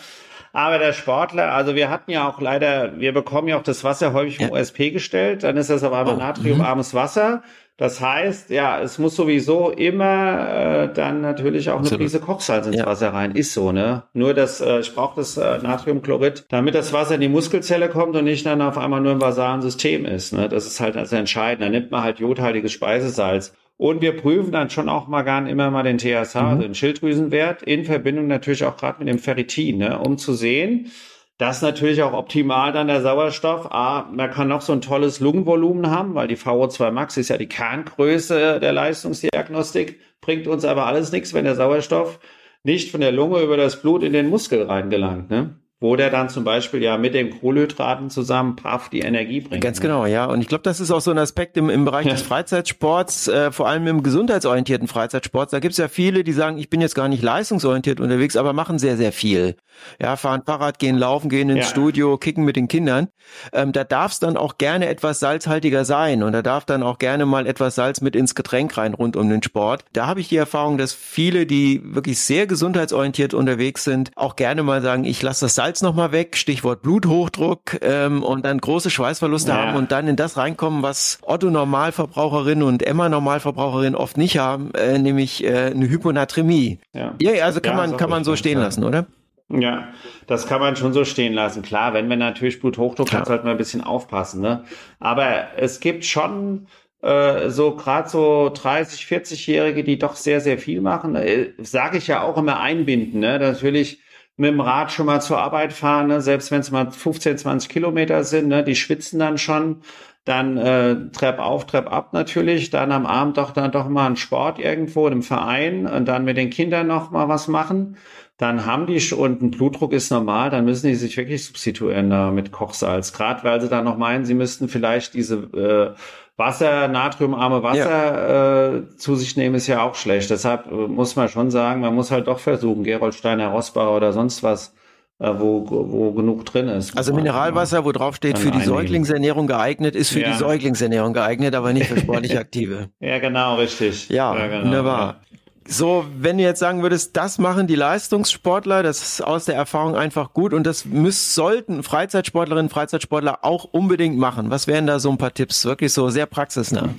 Aber 0.54 0.80
der 0.80 0.94
Sportler, 0.94 1.52
also 1.54 1.76
wir 1.76 1.90
hatten 1.90 2.12
ja 2.12 2.30
auch 2.30 2.40
leider, 2.40 2.98
wir 2.98 3.12
bekommen 3.14 3.50
ja 3.50 3.58
auch 3.58 3.64
das 3.64 3.84
Wasser 3.84 4.14
häufig 4.14 4.38
vom 4.38 4.48
ja. 4.48 4.54
OSP 4.54 4.92
gestellt, 4.92 5.44
dann 5.44 5.58
ist 5.58 5.70
das 5.70 5.84
aber 5.84 6.00
einmal 6.00 6.16
oh, 6.16 6.20
natriumarmes 6.20 6.94
Wasser. 6.94 7.44
Das 7.78 8.02
heißt, 8.02 8.50
ja, 8.50 8.82
es 8.82 8.98
muss 8.98 9.16
sowieso 9.16 9.70
immer 9.70 10.88
äh, 10.88 10.94
dann 10.94 11.22
natürlich 11.22 11.70
auch 11.70 11.80
eine 11.80 11.90
Prise 11.90 12.20
Kochsalz 12.20 12.66
ins 12.66 12.78
ja. 12.78 12.88
Wasser 12.88 13.13
rein. 13.13 13.36
Ist 13.36 13.54
so, 13.54 13.72
ne? 13.72 14.04
Nur 14.13 14.34
das, 14.34 14.62
äh, 14.62 14.80
ich 14.80 14.96
brauche 14.96 15.18
das 15.18 15.38
äh, 15.38 15.60
Natriumchlorid, 15.60 16.46
damit 16.50 16.74
das 16.74 16.92
Wasser 16.92 17.16
in 17.16 17.22
die 17.22 17.30
Muskelzelle 17.30 17.88
kommt 17.90 18.16
und 18.16 18.24
nicht 18.24 18.48
dann 18.48 18.63
auf 18.63 18.80
einmal 18.80 19.00
nur 19.02 19.12
im 19.12 19.22
vasalen 19.22 19.62
System 19.62 20.06
ist. 20.06 20.34
Ne? 20.34 20.50
Das 20.50 20.66
ist 20.66 20.80
halt 20.80 20.98
also 20.98 21.16
entscheidend. 21.16 21.62
Da 21.63 21.70
nimmt 21.70 21.92
man 21.92 22.02
halt 22.02 22.18
jodhaltiges 22.18 22.72
Speisesalz. 22.72 23.54
Und 23.78 24.02
wir 24.02 24.18
prüfen 24.18 24.52
dann 24.52 24.72
schon 24.72 24.90
auch 24.90 25.08
mal 25.08 25.22
gern 25.22 25.46
immer 25.46 25.70
mal 25.70 25.84
den 25.84 26.00
TSH, 26.00 26.34
mhm. 26.34 26.42
also 26.48 26.62
den 26.63 26.74
Schilddrüsenwert, 26.74 27.62
in 27.62 27.86
Verbindung 27.86 28.26
natürlich 28.26 28.63
auch 28.63 28.76
gerade 28.76 28.98
mit 28.98 29.08
dem 29.08 29.20
Ferritin, 29.20 29.78
ne? 29.78 30.00
um 30.00 30.18
zu 30.18 30.34
sehen, 30.34 30.92
das 31.38 31.58
ist 31.58 31.62
natürlich 31.62 32.02
auch 32.02 32.13
optimal 32.13 32.71
dann 32.71 32.88
der 32.88 33.02
Sauerstoff. 33.02 33.71
A, 33.71 34.10
man 34.12 34.32
kann 34.32 34.47
noch 34.47 34.62
so 34.62 34.73
ein 34.73 34.82
tolles 34.82 35.19
Lungenvolumen 35.19 35.91
haben, 35.91 36.15
weil 36.15 36.28
die 36.28 36.38
VO2 36.38 36.91
Max 36.91 37.17
ist 37.17 37.30
ja 37.30 37.38
die 37.38 37.47
Kerngröße 37.47 38.60
der 38.60 38.73
Leistungsdiagnostik, 38.73 40.00
bringt 40.19 40.47
uns 40.47 40.65
aber 40.65 40.88
alles 40.88 41.12
nichts, 41.12 41.34
wenn 41.34 41.45
der 41.45 41.56
Sauerstoff 41.56 42.19
nicht 42.63 42.91
von 42.91 43.02
der 43.02 43.12
Lunge 43.12 43.41
über 43.41 43.56
das 43.56 43.82
Blut 43.82 44.04
in 44.04 44.13
den 44.13 44.30
Muskel 44.30 44.63
reingelangt. 44.63 45.30
Ne? 45.30 45.60
Wo 45.80 45.96
der 45.96 46.10
dann 46.10 46.30
zum 46.30 46.44
Beispiel 46.44 46.82
ja 46.82 46.98
mit 46.98 47.13
den 47.13 47.40
Kohlenhydraten 47.40 48.10
zusammen 48.10 48.56
paff 48.56 48.90
die 48.90 49.02
Energie 49.02 49.42
bringt. 49.42 49.63
Ganz 49.63 49.80
genau, 49.80 50.08
ja. 50.08 50.26
Und 50.26 50.42
ich 50.42 50.48
glaube, 50.48 50.63
das 50.63 50.80
ist 50.80 50.90
auch 50.90 51.02
so 51.02 51.12
ein 51.12 51.20
Aspekt 51.20 51.56
im, 51.56 51.70
im 51.70 51.86
Bereich 51.86 52.08
ja. 52.08 52.13
des 52.13 52.24
Freizeitsports, 52.24 53.28
äh, 53.28 53.52
vor 53.52 53.68
allem 53.68 53.86
im 53.86 54.02
gesundheitsorientierten 54.02 54.88
Freizeitsport. 54.88 55.54
Da 55.54 55.60
gibt 55.60 55.74
es 55.74 55.78
ja 55.78 55.88
viele, 55.88 56.24
die 56.24 56.34
sagen, 56.34 56.58
ich 56.58 56.72
bin 56.72 56.82
jetzt 56.82 56.96
gar 56.96 57.08
nicht 57.08 57.22
leistungsorientiert 57.22 58.00
unterwegs, 58.00 58.36
aber 58.36 58.54
machen 58.54 58.80
sehr, 58.80 58.98
sehr 58.98 59.12
viel. 59.12 59.56
Ja, 60.02 60.16
fahren 60.16 60.42
Fahrrad, 60.44 60.80
gehen 60.80 60.98
laufen, 60.98 61.30
gehen 61.30 61.50
ins 61.50 61.66
ja. 61.66 61.70
Studio, 61.70 62.18
kicken 62.18 62.44
mit 62.44 62.56
den 62.56 62.68
Kindern. 62.68 63.10
Ähm, 63.54 63.72
da 63.72 63.84
darf 63.84 64.13
es 64.13 64.20
dann 64.20 64.36
auch 64.36 64.58
gerne 64.58 64.88
etwas 64.88 65.20
salzhaltiger 65.20 65.86
sein 65.86 66.24
und 66.24 66.34
da 66.34 66.42
darf 66.42 66.66
dann 66.66 66.82
auch 66.82 66.98
gerne 66.98 67.28
mal 67.28 67.46
etwas 67.46 67.76
Salz 67.76 68.02
mit 68.02 68.16
ins 68.16 68.34
Getränk 68.34 68.76
rein 68.78 68.96
rund 68.96 69.16
um 69.16 69.30
den 69.30 69.44
Sport. 69.44 69.86
Da 69.94 70.08
habe 70.08 70.22
ich 70.22 70.30
die 70.30 70.38
Erfahrung, 70.38 70.80
dass 70.80 70.94
viele, 70.94 71.46
die 71.46 71.82
wirklich 71.84 72.20
sehr 72.20 72.48
gesundheitsorientiert 72.48 73.36
unterwegs 73.36 73.84
sind, 73.84 74.10
auch 74.16 74.36
gerne 74.36 74.63
mal 74.63 74.82
sagen, 74.82 75.04
ich 75.04 75.22
lasse 75.22 75.46
das 75.46 75.54
Salz 75.54 75.67
Salz 75.68 75.82
nochmal 75.82 76.14
weg, 76.14 76.38
Stichwort 76.38 76.82
Bluthochdruck 76.82 77.80
ähm, 77.82 78.24
und 78.24 78.46
dann 78.46 78.58
große 78.58 78.90
Schweißverluste 78.90 79.52
ja. 79.52 79.58
haben 79.58 79.76
und 79.76 79.92
dann 79.92 80.08
in 80.08 80.16
das 80.16 80.38
reinkommen, 80.38 80.82
was 80.82 81.20
Otto 81.24 81.50
Normalverbraucherin 81.50 82.64
und 82.64 82.84
Emma 82.84 83.10
Normalverbraucherin 83.10 83.94
oft 83.94 84.16
nicht 84.16 84.38
haben, 84.38 84.72
äh, 84.76 84.98
nämlich 84.98 85.44
äh, 85.44 85.72
eine 85.76 85.90
Hyponatremie. 85.90 86.80
Ja, 86.94 87.16
ja 87.20 87.44
also 87.44 87.60
kann 87.60 87.76
ja, 87.76 87.86
man 87.86 87.98
kann 87.98 88.10
man 88.10 88.24
so 88.24 88.38
stehen 88.38 88.60
lassen, 88.60 88.86
oder? 88.86 89.08
Ja, 89.50 89.90
das 90.26 90.48
kann 90.48 90.62
man 90.62 90.78
schon 90.78 90.94
so 90.94 91.04
stehen 91.04 91.34
lassen. 91.34 91.64
Klar, 91.64 91.94
wenn 91.94 92.08
wir 92.08 92.16
natürlich 92.16 92.62
Bluthochdruck 92.62 93.12
hat, 93.12 93.28
sollte 93.28 93.44
man 93.44 93.52
ein 93.52 93.58
bisschen 93.58 93.84
aufpassen. 93.84 94.40
Ne? 94.40 94.64
Aber 95.02 95.48
es 95.58 95.82
gibt 95.82 96.06
schon 96.06 96.68
äh, 97.02 97.50
so 97.50 97.76
gerade 97.76 98.08
so 98.08 98.50
30, 98.54 99.02
40-Jährige, 99.02 99.84
die 99.84 100.00
doch 100.00 100.16
sehr, 100.16 100.40
sehr 100.40 100.60
viel 100.60 100.80
machen. 100.80 101.16
Äh, 101.18 101.50
Sage 101.58 101.98
ich 101.98 102.08
ja 102.08 102.22
auch 102.22 102.38
immer 102.38 102.62
einbinden. 102.62 103.20
Ne? 103.20 103.38
Natürlich 103.38 104.00
mit 104.38 104.52
dem 104.52 104.62
Rad 104.62 104.91
schon 104.91 105.08
mal 105.08 105.19
zur 105.19 105.39
Arbeit 105.39 105.73
fahren, 105.73 106.08
ne? 106.08 106.21
selbst 106.21 106.52
wenn 106.52 106.62
es 106.62 106.71
mal 106.71 106.91
15, 106.91 107.39
20 107.39 107.69
Kilometer 107.69 108.23
sind, 108.23 108.47
ne? 108.47 108.63
die 108.63 108.76
schwitzen 108.76 109.19
dann 109.19 109.38
schon. 109.38 109.82
Dann 110.26 110.58
äh, 110.58 111.10
Trepp 111.13 111.39
auf, 111.39 111.65
Trepp 111.65 111.89
ab 111.89 112.12
natürlich. 112.12 112.69
Dann 112.69 112.91
am 112.91 113.06
Abend 113.06 113.38
doch 113.38 113.52
dann 113.52 113.71
doch 113.71 113.88
mal 113.88 114.08
ein 114.08 114.17
Sport 114.17 114.60
irgendwo 114.60 115.08
im 115.08 115.23
Verein 115.23 115.88
und 115.88 116.06
dann 116.06 116.26
mit 116.26 116.36
den 116.36 116.50
Kindern 116.50 116.88
noch 116.88 117.12
mal 117.12 117.30
was 117.30 117.47
machen. 117.47 117.95
Dann 118.38 118.65
haben 118.65 118.86
die 118.86 119.13
und 119.13 119.41
ein 119.41 119.52
Blutdruck 119.52 119.93
ist 119.93 120.12
normal, 120.12 120.52
dann 120.52 120.65
müssen 120.65 120.88
die 120.88 120.95
sich 120.95 121.17
wirklich 121.17 121.45
substituieren 121.45 122.10
da 122.10 122.30
mit 122.30 122.52
Kochsalz. 122.52 123.13
Gerade 123.13 123.43
weil 123.43 123.62
sie 123.62 123.69
dann 123.69 123.86
noch 123.86 123.97
meinen, 123.97 124.26
sie 124.26 124.36
müssten 124.36 124.67
vielleicht 124.67 125.13
diese 125.15 125.95
äh, 125.95 126.00
Wasser, 126.38 126.88
natriumarme 126.88 127.63
Wasser 127.63 128.69
ja. 128.69 128.76
äh, 128.76 128.95
zu 128.95 129.15
sich 129.15 129.36
nehmen, 129.36 129.56
ist 129.56 129.65
ja 129.65 129.82
auch 129.82 129.95
schlecht. 129.95 130.30
Deshalb 130.30 130.71
äh, 130.71 130.88
muss 130.88 131.15
man 131.15 131.30
schon 131.30 131.50
sagen, 131.50 131.82
man 131.82 131.95
muss 131.95 132.12
halt 132.12 132.28
doch 132.28 132.39
versuchen, 132.39 132.84
Gerolsteiner, 132.84 133.47
Rossbauer 133.47 133.97
oder 133.97 134.13
sonst 134.13 134.43
was, 134.43 134.76
äh, 135.17 135.32
wo, 135.36 135.65
wo 135.67 136.12
genug 136.12 136.45
drin 136.45 136.67
ist. 136.67 136.95
Also 136.95 137.12
Mineralwasser, 137.15 137.86
wo 137.86 137.91
drauf 137.91 138.15
steht, 138.15 138.38
für 138.38 138.52
die 138.52 138.60
einnehmen. 138.60 138.67
Säuglingsernährung 138.67 139.47
geeignet, 139.47 139.95
ist 139.95 140.12
für 140.12 140.21
ja. 140.21 140.32
die 140.32 140.38
Säuglingsernährung 140.38 141.13
geeignet, 141.13 141.56
aber 141.56 141.73
nicht 141.73 141.88
für 141.88 142.00
sportlich 142.00 142.38
Aktive. 142.39 142.89
ja, 143.00 143.17
genau, 143.17 143.56
richtig. 143.56 144.08
Ja, 144.10 144.38
ja 144.38 144.47
genau, 144.47 144.65
wunderbar. 144.65 145.21
So, 145.70 146.06
wenn 146.18 146.38
du 146.38 146.44
jetzt 146.44 146.60
sagen 146.60 146.82
würdest, 146.82 147.18
das 147.18 147.40
machen 147.40 147.68
die 147.68 147.76
Leistungssportler, 147.76 148.84
das 148.84 149.02
ist 149.02 149.22
aus 149.22 149.46
der 149.46 149.56
Erfahrung 149.56 149.98
einfach 149.98 150.32
gut 150.32 150.54
und 150.54 150.66
das 150.66 150.86
müssen, 150.86 151.34
sollten 151.34 151.84
Freizeitsportlerinnen, 151.84 152.70
Freizeitsportler 152.70 153.40
auch 153.44 153.66
unbedingt 153.66 154.18
machen. 154.18 154.50
Was 154.50 154.68
wären 154.68 154.88
da 154.88 155.00
so 155.00 155.12
ein 155.12 155.18
paar 155.18 155.34
Tipps? 155.34 155.66
Wirklich 155.66 155.92
so 155.92 156.10
sehr 156.10 156.26
praxisnah. 156.26 156.90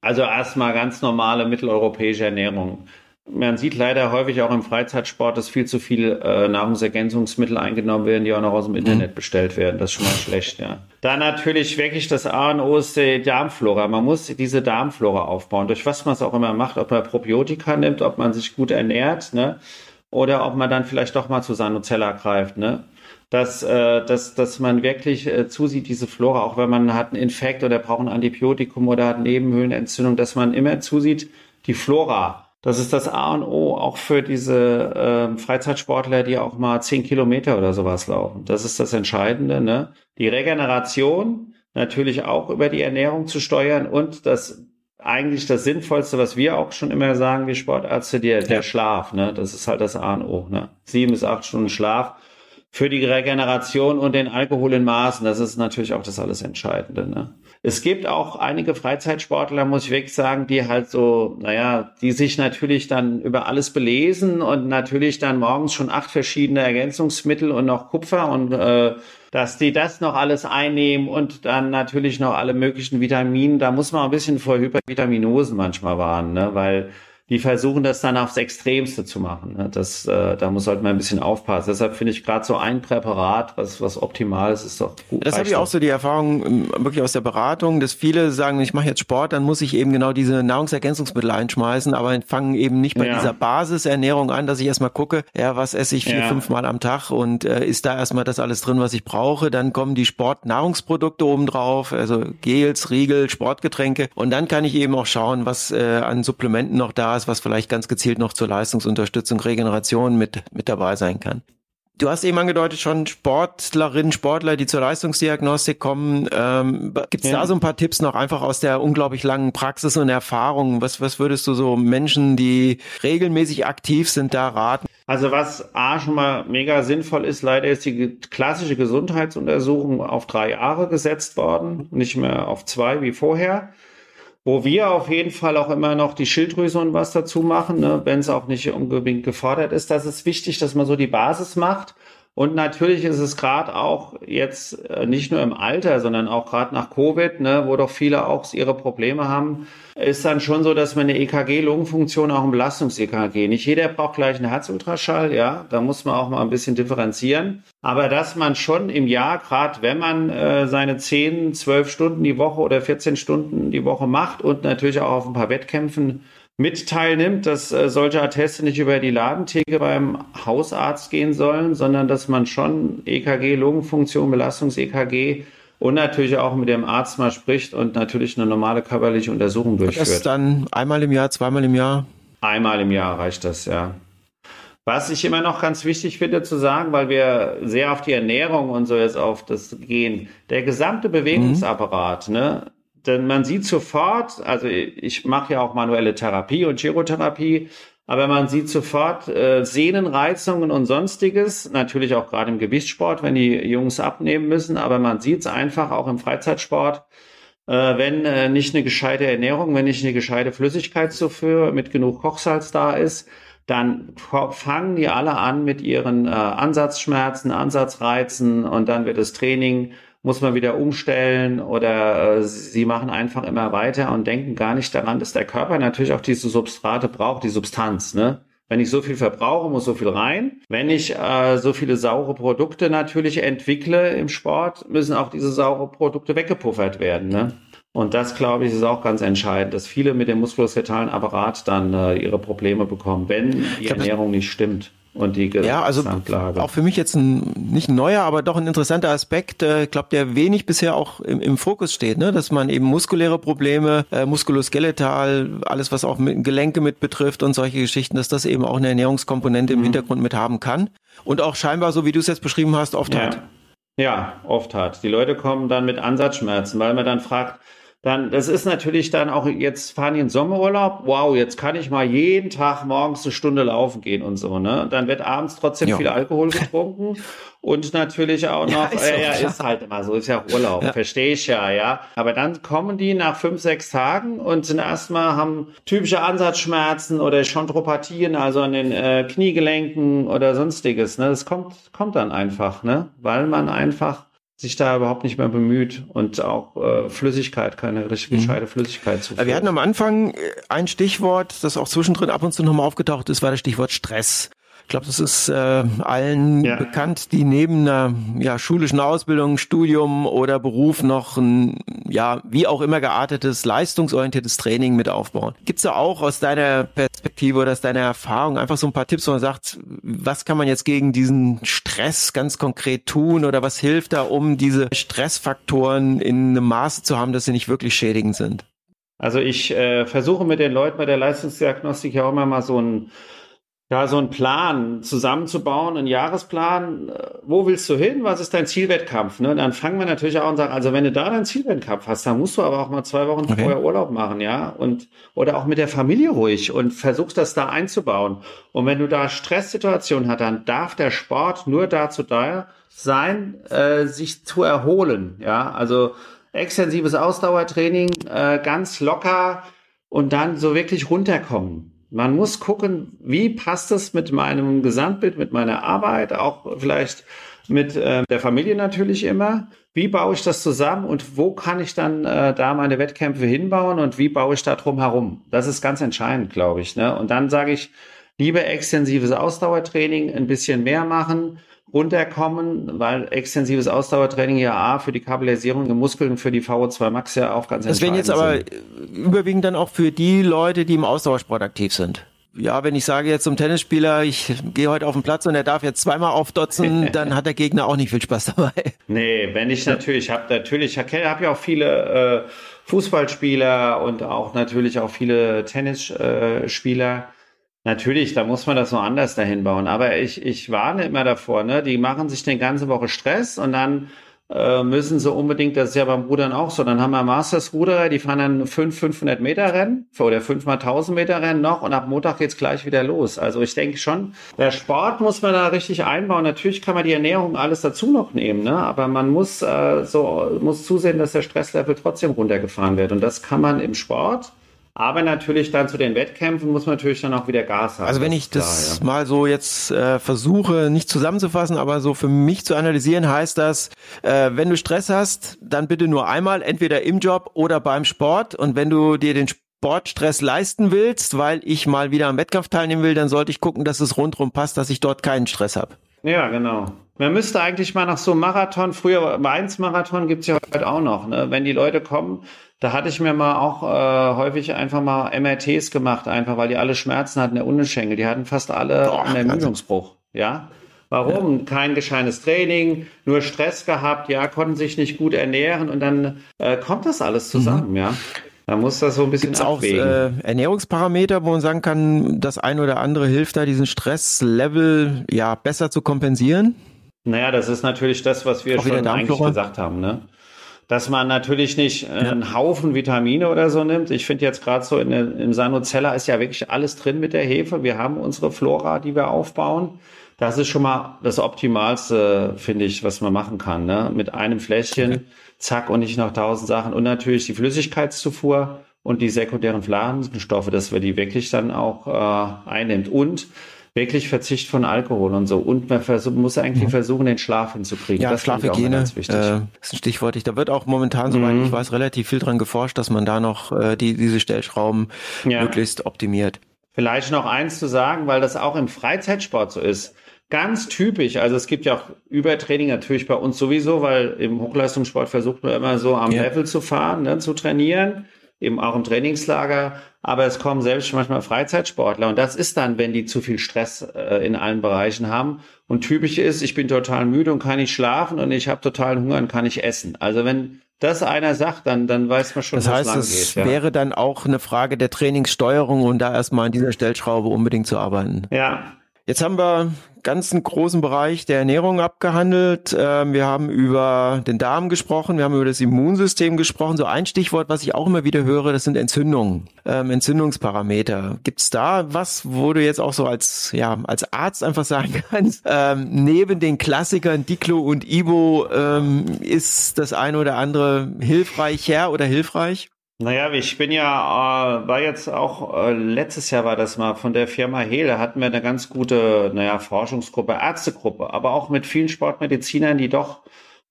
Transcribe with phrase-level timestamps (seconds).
[0.00, 2.86] Also erstmal ganz normale mitteleuropäische Ernährung
[3.28, 8.24] man sieht leider häufig auch im Freizeitsport, dass viel zu viel äh, Nahrungsergänzungsmittel eingenommen werden,
[8.24, 8.78] die auch noch aus dem mhm.
[8.78, 9.78] Internet bestellt werden.
[9.78, 10.78] Das ist schon mal schlecht, ja.
[11.00, 13.88] Dann natürlich wirklich das A und O ist die Darmflora.
[13.88, 17.76] Man muss diese Darmflora aufbauen, durch was man es auch immer macht, ob man Probiotika
[17.76, 19.58] nimmt, ob man sich gut ernährt, ne?
[20.10, 22.84] Oder ob man dann vielleicht doch mal zu Sanozella greift, ne?
[23.30, 27.20] Dass, äh, dass, dass man wirklich äh, zusieht, diese Flora, auch wenn man hat einen
[27.20, 31.28] Infekt oder braucht ein Antibiotikum oder hat Nebenhöhlenentzündung, dass man immer zusieht,
[31.66, 36.58] die Flora das ist das A und O auch für diese äh, Freizeitsportler, die auch
[36.58, 38.44] mal zehn Kilometer oder sowas laufen.
[38.44, 39.60] Das ist das Entscheidende.
[39.60, 39.92] Ne?
[40.18, 44.66] Die Regeneration natürlich auch über die Ernährung zu steuern und das
[44.98, 49.12] eigentlich das Sinnvollste, was wir auch schon immer sagen, wie Sportärzte, der, der Schlaf.
[49.12, 49.32] Ne?
[49.32, 50.48] Das ist halt das A und O.
[50.50, 50.70] Ne?
[50.84, 52.14] Sieben bis acht Stunden Schlaf
[52.70, 55.24] für die Regeneration und den Alkohol in Maßen.
[55.24, 57.06] Das ist natürlich auch das alles Entscheidende.
[57.06, 57.34] Ne?
[57.66, 62.38] Es gibt auch einige Freizeitsportler, muss ich wirklich sagen, die halt so, naja, die sich
[62.38, 67.88] natürlich dann über alles belesen und natürlich dann morgens schon acht verschiedene Ergänzungsmittel und noch
[67.90, 68.94] Kupfer und äh,
[69.32, 73.58] dass die das noch alles einnehmen und dann natürlich noch alle möglichen Vitaminen.
[73.58, 76.50] Da muss man ein bisschen vor Hypervitaminosen manchmal warnen, ne?
[76.52, 76.90] weil
[77.28, 79.56] die versuchen das dann aufs Extremste zu machen.
[79.56, 79.68] Ne?
[79.68, 81.70] Das, äh, da muss halt man ein bisschen aufpassen.
[81.70, 85.26] Deshalb finde ich gerade so ein Präparat, was, was optimal ist, ist doch gut.
[85.26, 88.60] Das habe ich auch so die Erfahrung ähm, wirklich aus der Beratung, dass viele sagen,
[88.60, 92.80] ich mache jetzt Sport, dann muss ich eben genau diese Nahrungsergänzungsmittel einschmeißen, aber fangen eben
[92.80, 93.14] nicht bei ja.
[93.14, 96.28] dieser Basisernährung an, dass ich erstmal gucke, ja, was esse ich vier, ja.
[96.28, 99.50] fünf Mal am Tag und äh, ist da erstmal das alles drin, was ich brauche.
[99.50, 104.94] Dann kommen die Sportnahrungsprodukte oben drauf, also Gels, Riegel, Sportgetränke und dann kann ich eben
[104.94, 108.48] auch schauen, was äh, an Supplementen noch da ist, was vielleicht ganz gezielt noch zur
[108.48, 111.42] Leistungsunterstützung, Regeneration mit, mit dabei sein kann.
[111.98, 116.28] Du hast eben angedeutet schon Sportlerinnen, Sportler, die zur Leistungsdiagnostik kommen.
[116.30, 117.40] Ähm, Gibt es ja.
[117.40, 120.82] da so ein paar Tipps noch einfach aus der unglaublich langen Praxis und Erfahrung?
[120.82, 124.86] Was, was würdest du so Menschen, die regelmäßig aktiv sind, da raten?
[125.06, 130.50] Also was A schon mal mega sinnvoll ist, leider ist die klassische Gesundheitsuntersuchung auf drei
[130.50, 133.70] Jahre gesetzt worden, nicht mehr auf zwei wie vorher.
[134.46, 138.02] Wo wir auf jeden Fall auch immer noch die Schilddrüse und was dazu machen, ne,
[138.04, 139.90] wenn es auch nicht unbedingt gefordert ist.
[139.90, 141.96] Das ist wichtig, dass man so die Basis macht
[142.36, 146.74] und natürlich ist es gerade auch jetzt äh, nicht nur im Alter, sondern auch gerade
[146.74, 150.94] nach Covid, ne, wo doch viele auch ihre Probleme haben, ist dann schon so, dass
[150.96, 153.48] man eine EKG-Lungenfunktion auch ein Belastungs-EKG.
[153.48, 157.64] Nicht jeder braucht gleich einen Herzultraschall, ja, da muss man auch mal ein bisschen differenzieren.
[157.80, 162.36] Aber dass man schon im Jahr, gerade wenn man äh, seine 10, 12 Stunden die
[162.36, 166.20] Woche oder 14 Stunden die Woche macht und natürlich auch auf ein paar Wettkämpfen
[166.58, 172.08] mit teilnimmt, dass äh, solche Atteste nicht über die Ladentheke beim Hausarzt gehen sollen, sondern
[172.08, 175.44] dass man schon EKG, Lungenfunktion, Belastungs-EKG
[175.78, 180.08] und natürlich auch mit dem Arzt mal spricht und natürlich eine normale körperliche Untersuchung durchführt.
[180.08, 182.06] Das dann einmal im Jahr, zweimal im Jahr?
[182.40, 183.94] Einmal im Jahr reicht das, ja.
[184.86, 188.70] Was ich immer noch ganz wichtig finde zu sagen, weil wir sehr auf die Ernährung
[188.70, 192.34] und so jetzt auf das gehen, der gesamte Bewegungsapparat, mhm.
[192.34, 192.72] ne?
[193.06, 197.68] Denn man sieht sofort, also ich mache ja auch manuelle Therapie und Chirotherapie,
[198.06, 203.54] aber man sieht sofort äh, Sehnenreizungen und sonstiges, natürlich auch gerade im Gewichtssport, wenn die
[203.66, 207.04] Jungs abnehmen müssen, aber man sieht es einfach auch im Freizeitsport,
[207.66, 212.70] äh, wenn äh, nicht eine gescheite Ernährung, wenn nicht eine gescheite Flüssigkeitszufuhr mit genug Kochsalz
[212.70, 213.28] da ist,
[213.66, 219.92] dann fangen die alle an mit ihren äh, Ansatzschmerzen, Ansatzreizen und dann wird das Training
[220.26, 224.92] muss man wieder umstellen oder äh, sie machen einfach immer weiter und denken gar nicht
[224.92, 228.12] daran, dass der Körper natürlich auch diese Substrate braucht, die Substanz.
[228.12, 228.40] Ne?
[228.68, 230.62] Wenn ich so viel verbrauche, muss so viel rein.
[230.68, 235.92] Wenn ich äh, so viele saure Produkte natürlich entwickle im Sport, müssen auch diese saure
[235.92, 237.28] Produkte weggepuffert werden.
[237.28, 237.52] Ne?
[237.92, 241.94] Und das, glaube ich, ist auch ganz entscheidend, dass viele mit dem muskuloskeletalen Apparat dann
[241.94, 246.82] äh, ihre Probleme bekommen, wenn die Ernährung nicht stimmt und die Ja, also auch für
[246.82, 250.34] mich jetzt ein nicht ein neuer, aber doch ein interessanter Aspekt, äh, ich glaube, der
[250.34, 252.32] wenig bisher auch im, im Fokus steht, ne?
[252.32, 257.54] dass man eben muskuläre Probleme, äh, muskuloskeletal, alles was auch mit Gelenke mit betrifft und
[257.54, 259.84] solche Geschichten, dass das eben auch eine Ernährungskomponente im mhm.
[259.84, 260.90] Hintergrund mit haben kann
[261.24, 263.20] und auch scheinbar, so wie du es jetzt beschrieben hast, oft ja.
[263.20, 263.38] hat.
[263.98, 265.02] Ja, oft hat.
[265.02, 267.60] Die Leute kommen dann mit Ansatzschmerzen, weil man dann fragt,
[268.06, 271.90] dann, das ist natürlich dann auch, jetzt fahren die in Sommerurlaub, wow, jetzt kann ich
[271.90, 274.86] mal jeden Tag morgens eine Stunde laufen gehen und so, ne?
[274.88, 275.96] Dann wird abends trotzdem jo.
[275.96, 277.16] viel Alkohol getrunken
[277.60, 280.52] und natürlich auch noch, ja, ist, äh, ja, ist halt immer so, ist ja auch
[280.54, 280.92] Urlaub, ja.
[280.92, 282.00] verstehe ich ja, ja.
[282.14, 287.42] Aber dann kommen die nach fünf, sechs Tagen und sind erstmal haben typische Ansatzschmerzen oder
[287.42, 291.26] Chondropathien, also an den äh, Kniegelenken oder sonstiges, ne?
[291.30, 293.08] Das kommt, kommt dann einfach, ne?
[293.20, 294.25] Weil man einfach
[294.56, 298.36] sich da überhaupt nicht mehr bemüht und auch äh, Flüssigkeit, keine richtig mhm.
[298.36, 300.36] gescheite Flüssigkeit zu Wir hatten am Anfang äh,
[300.68, 304.50] ein Stichwort, das auch zwischendrin ab und zu nochmal aufgetaucht ist, war das Stichwort Stress.
[304.86, 306.76] Ich glaube, das ist äh, allen ja.
[306.76, 312.80] bekannt, die neben einer ja, schulischen Ausbildung, Studium oder Beruf noch ein, ja, wie auch
[312.80, 315.56] immer geartetes, leistungsorientiertes Training mit aufbauen.
[315.64, 319.26] Gibt's da auch aus deiner Perspektive oder aus deiner Erfahrung einfach so ein paar Tipps,
[319.26, 323.80] wo man sagt, was kann man jetzt gegen diesen Stress ganz konkret tun oder was
[323.80, 328.36] hilft da, um diese Stressfaktoren in einem Maße zu haben, dass sie nicht wirklich schädigend
[328.36, 328.64] sind?
[329.18, 332.80] Also ich äh, versuche mit den Leuten bei der Leistungsdiagnostik ja auch immer mal so
[332.80, 333.10] ein
[333.88, 337.08] ja, so einen Plan zusammenzubauen, einen Jahresplan.
[337.08, 338.24] Äh, wo willst du hin?
[338.24, 339.38] Was ist dein Zielwettkampf?
[339.38, 339.54] Ne?
[339.54, 342.38] Dann fangen wir natürlich auch und sagen, also wenn du da deinen Zielwettkampf hast, dann
[342.38, 343.62] musst du aber auch mal zwei Wochen okay.
[343.62, 344.70] vorher Urlaub machen, ja?
[344.70, 348.38] Und, oder auch mit der Familie ruhig und versuchst das da einzubauen.
[348.72, 354.06] Und wenn du da Stresssituationen hast, dann darf der Sport nur dazu da sein, äh,
[354.06, 355.70] sich zu erholen, ja?
[355.70, 356.14] Also,
[356.52, 359.62] extensives Ausdauertraining, äh, ganz locker
[360.08, 361.95] und dann so wirklich runterkommen.
[362.16, 367.24] Man muss gucken, wie passt es mit meinem Gesamtbild, mit meiner Arbeit, auch vielleicht
[367.68, 369.68] mit äh, der Familie natürlich immer.
[369.92, 373.98] Wie baue ich das zusammen und wo kann ich dann äh, da meine Wettkämpfe hinbauen
[373.98, 375.42] und wie baue ich da drum herum?
[375.50, 376.96] Das ist ganz entscheidend, glaube ich.
[376.96, 377.14] Ne?
[377.14, 377.90] Und dann sage ich,
[378.38, 381.58] lieber extensives Ausdauertraining, ein bisschen mehr machen,
[381.96, 387.34] runterkommen, weil extensives Ausdauertraining ja A für die Kapillarisierung der Muskeln für die VO2 Max
[387.36, 389.16] ja auch ganz das entscheidend Das wären jetzt aber sind.
[389.16, 392.26] überwiegend dann auch für die Leute, die im Ausdauersport aktiv sind.
[392.58, 395.64] Ja, wenn ich sage jetzt zum Tennisspieler, ich gehe heute auf den Platz und er
[395.64, 398.72] darf jetzt zweimal aufdotzen, dann hat der Gegner auch nicht viel Spaß dabei.
[399.08, 402.50] Nee, wenn ich natürlich, habe natürlich, ich habe ja auch viele äh,
[402.84, 407.16] Fußballspieler und auch natürlich auch viele Tennisspieler.
[407.16, 407.35] Äh,
[407.86, 409.86] Natürlich, da muss man das so anders dahin bauen.
[409.86, 411.84] Aber ich, ich warne immer davor, ne?
[411.84, 414.08] Die machen sich eine ganze Woche Stress und dann
[414.50, 418.08] äh, müssen sie unbedingt, das ist ja beim Rudern auch so, dann haben wir Masters-Ruderer,
[418.08, 421.92] die fahren dann fünf 500 Meter Rennen oder fünf mal 1000 Meter Rennen noch und
[421.92, 423.38] ab Montag geht's gleich wieder los.
[423.38, 426.42] Also ich denke schon, der Sport muss man da richtig einbauen.
[426.42, 428.76] Natürlich kann man die Ernährung alles dazu noch nehmen, ne?
[428.76, 433.42] aber man muss äh, so muss zusehen, dass der Stresslevel trotzdem runtergefahren wird und das
[433.42, 434.50] kann man im Sport
[434.98, 438.06] aber natürlich dann zu den Wettkämpfen muss man natürlich dann auch wieder Gas haben.
[438.06, 439.04] Also wenn ich das klar, ja.
[439.04, 443.90] mal so jetzt äh, versuche, nicht zusammenzufassen, aber so für mich zu analysieren, heißt das,
[444.22, 448.54] äh, wenn du Stress hast, dann bitte nur einmal, entweder im Job oder beim Sport.
[448.54, 453.02] Und wenn du dir den Sportstress leisten willst, weil ich mal wieder am Wettkampf teilnehmen
[453.02, 455.96] will, dann sollte ich gucken, dass es rundherum passt, dass ich dort keinen Stress habe.
[456.22, 456.86] Ja, genau.
[457.18, 461.26] Man müsste eigentlich mal nach so einem Marathon, früher Mainz-Marathon gibt's ja heute auch noch,
[461.26, 461.50] ne?
[461.50, 462.44] wenn die Leute kommen,
[462.80, 466.76] da hatte ich mir mal auch äh, häufig einfach mal MRTs gemacht, einfach weil die
[466.76, 468.16] alle Schmerzen hatten, der Unterschenkel.
[468.16, 470.16] Die hatten fast alle Boah, einen Ermüdungsbruch.
[470.32, 470.68] Ja.
[471.08, 471.60] Warum?
[471.60, 471.64] Ja.
[471.64, 476.76] Kein gescheites Training, nur Stress gehabt, ja, konnten sich nicht gut ernähren und dann äh,
[476.76, 477.96] kommt das alles zusammen, mhm.
[477.96, 478.14] ja.
[478.68, 480.00] Man muss das so ein bisschen Gibt's abwägen.
[480.00, 485.24] auch äh, Ernährungsparameter, wo man sagen kann, das eine oder andere hilft da, diesen Stresslevel
[485.30, 486.74] ja besser zu kompensieren?
[487.22, 490.00] Naja, das ist natürlich das, was wir auch schon eigentlich gesagt haben.
[490.00, 490.22] Ne?
[490.88, 494.10] Dass man natürlich nicht äh, einen Haufen Vitamine oder so nimmt.
[494.10, 497.44] Ich finde jetzt gerade so in, im Sanozella ist ja wirklich alles drin mit der
[497.44, 497.82] Hefe.
[497.82, 499.98] Wir haben unsere Flora, die wir aufbauen.
[500.38, 503.86] Das ist schon mal das Optimalste, finde ich, was man machen kann.
[503.86, 504.12] Ne?
[504.14, 505.24] Mit einem Fläschchen, okay.
[505.58, 506.92] zack, und nicht noch tausend Sachen.
[506.92, 512.68] Und natürlich die Flüssigkeitszufuhr und die sekundären Pflanzenstoffe, dass wir die wirklich dann auch äh,
[512.70, 513.08] einnimmt.
[513.08, 513.46] Und
[513.96, 515.56] wirklich Verzicht von Alkohol und so.
[515.56, 516.90] Und man muss eigentlich mhm.
[516.90, 518.22] versuchen, den Schlaf hinzukriegen.
[518.22, 520.36] Ja, das Schlafhygiene äh, ist ein Stichwort.
[520.46, 521.64] Da wird auch momentan, soweit mhm.
[521.64, 525.08] ich weiß, relativ viel dran geforscht, dass man da noch äh, die, diese Stellschrauben
[525.44, 525.62] ja.
[525.62, 526.60] möglichst optimiert.
[526.92, 530.14] Vielleicht noch eins zu sagen, weil das auch im Freizeitsport so ist.
[530.48, 535.28] Ganz typisch, also es gibt ja auch Übertraining natürlich bei uns sowieso, weil im Hochleistungssport
[535.28, 536.42] versucht man immer so am ja.
[536.42, 538.26] Level zu fahren, ne, zu trainieren
[538.60, 543.12] eben auch im Trainingslager, aber es kommen selbst manchmal Freizeitsportler und das ist dann, wenn
[543.12, 545.60] die zu viel Stress äh, in allen Bereichen haben.
[545.86, 549.22] Und typisch ist, ich bin total müde und kann nicht schlafen und ich habe totalen
[549.22, 550.16] Hunger und kann nicht essen.
[550.20, 553.64] Also wenn das einer sagt, dann, dann weiß man schon, das heißt, lang es geht.
[553.64, 553.70] Ja.
[553.70, 557.98] wäre dann auch eine Frage der Trainingssteuerung und da erstmal an dieser Stellschraube unbedingt zu
[557.98, 558.46] arbeiten.
[558.50, 558.96] Ja,
[559.26, 559.92] Jetzt haben wir
[560.26, 562.94] ganzen großen Bereich der Ernährung abgehandelt.
[562.98, 566.96] Ähm, wir haben über den Darm gesprochen, wir haben über das Immunsystem gesprochen.
[566.96, 571.38] So ein Stichwort, was ich auch immer wieder höre, das sind Entzündungen, ähm, Entzündungsparameter.
[571.44, 575.62] Gibt's da was, wo du jetzt auch so als ja als Arzt einfach sagen kannst,
[575.64, 578.66] ähm, neben den Klassikern Diclo und Ibo
[579.40, 582.90] ist das eine oder andere hilfreicher oder hilfreich?
[583.18, 587.32] Naja, ich bin ja, äh, war jetzt auch, äh, letztes Jahr war das mal von
[587.32, 592.10] der Firma Hele, hatten wir eine ganz gute, naja, Forschungsgruppe, Ärztegruppe, aber auch mit vielen
[592.10, 593.40] Sportmedizinern, die doch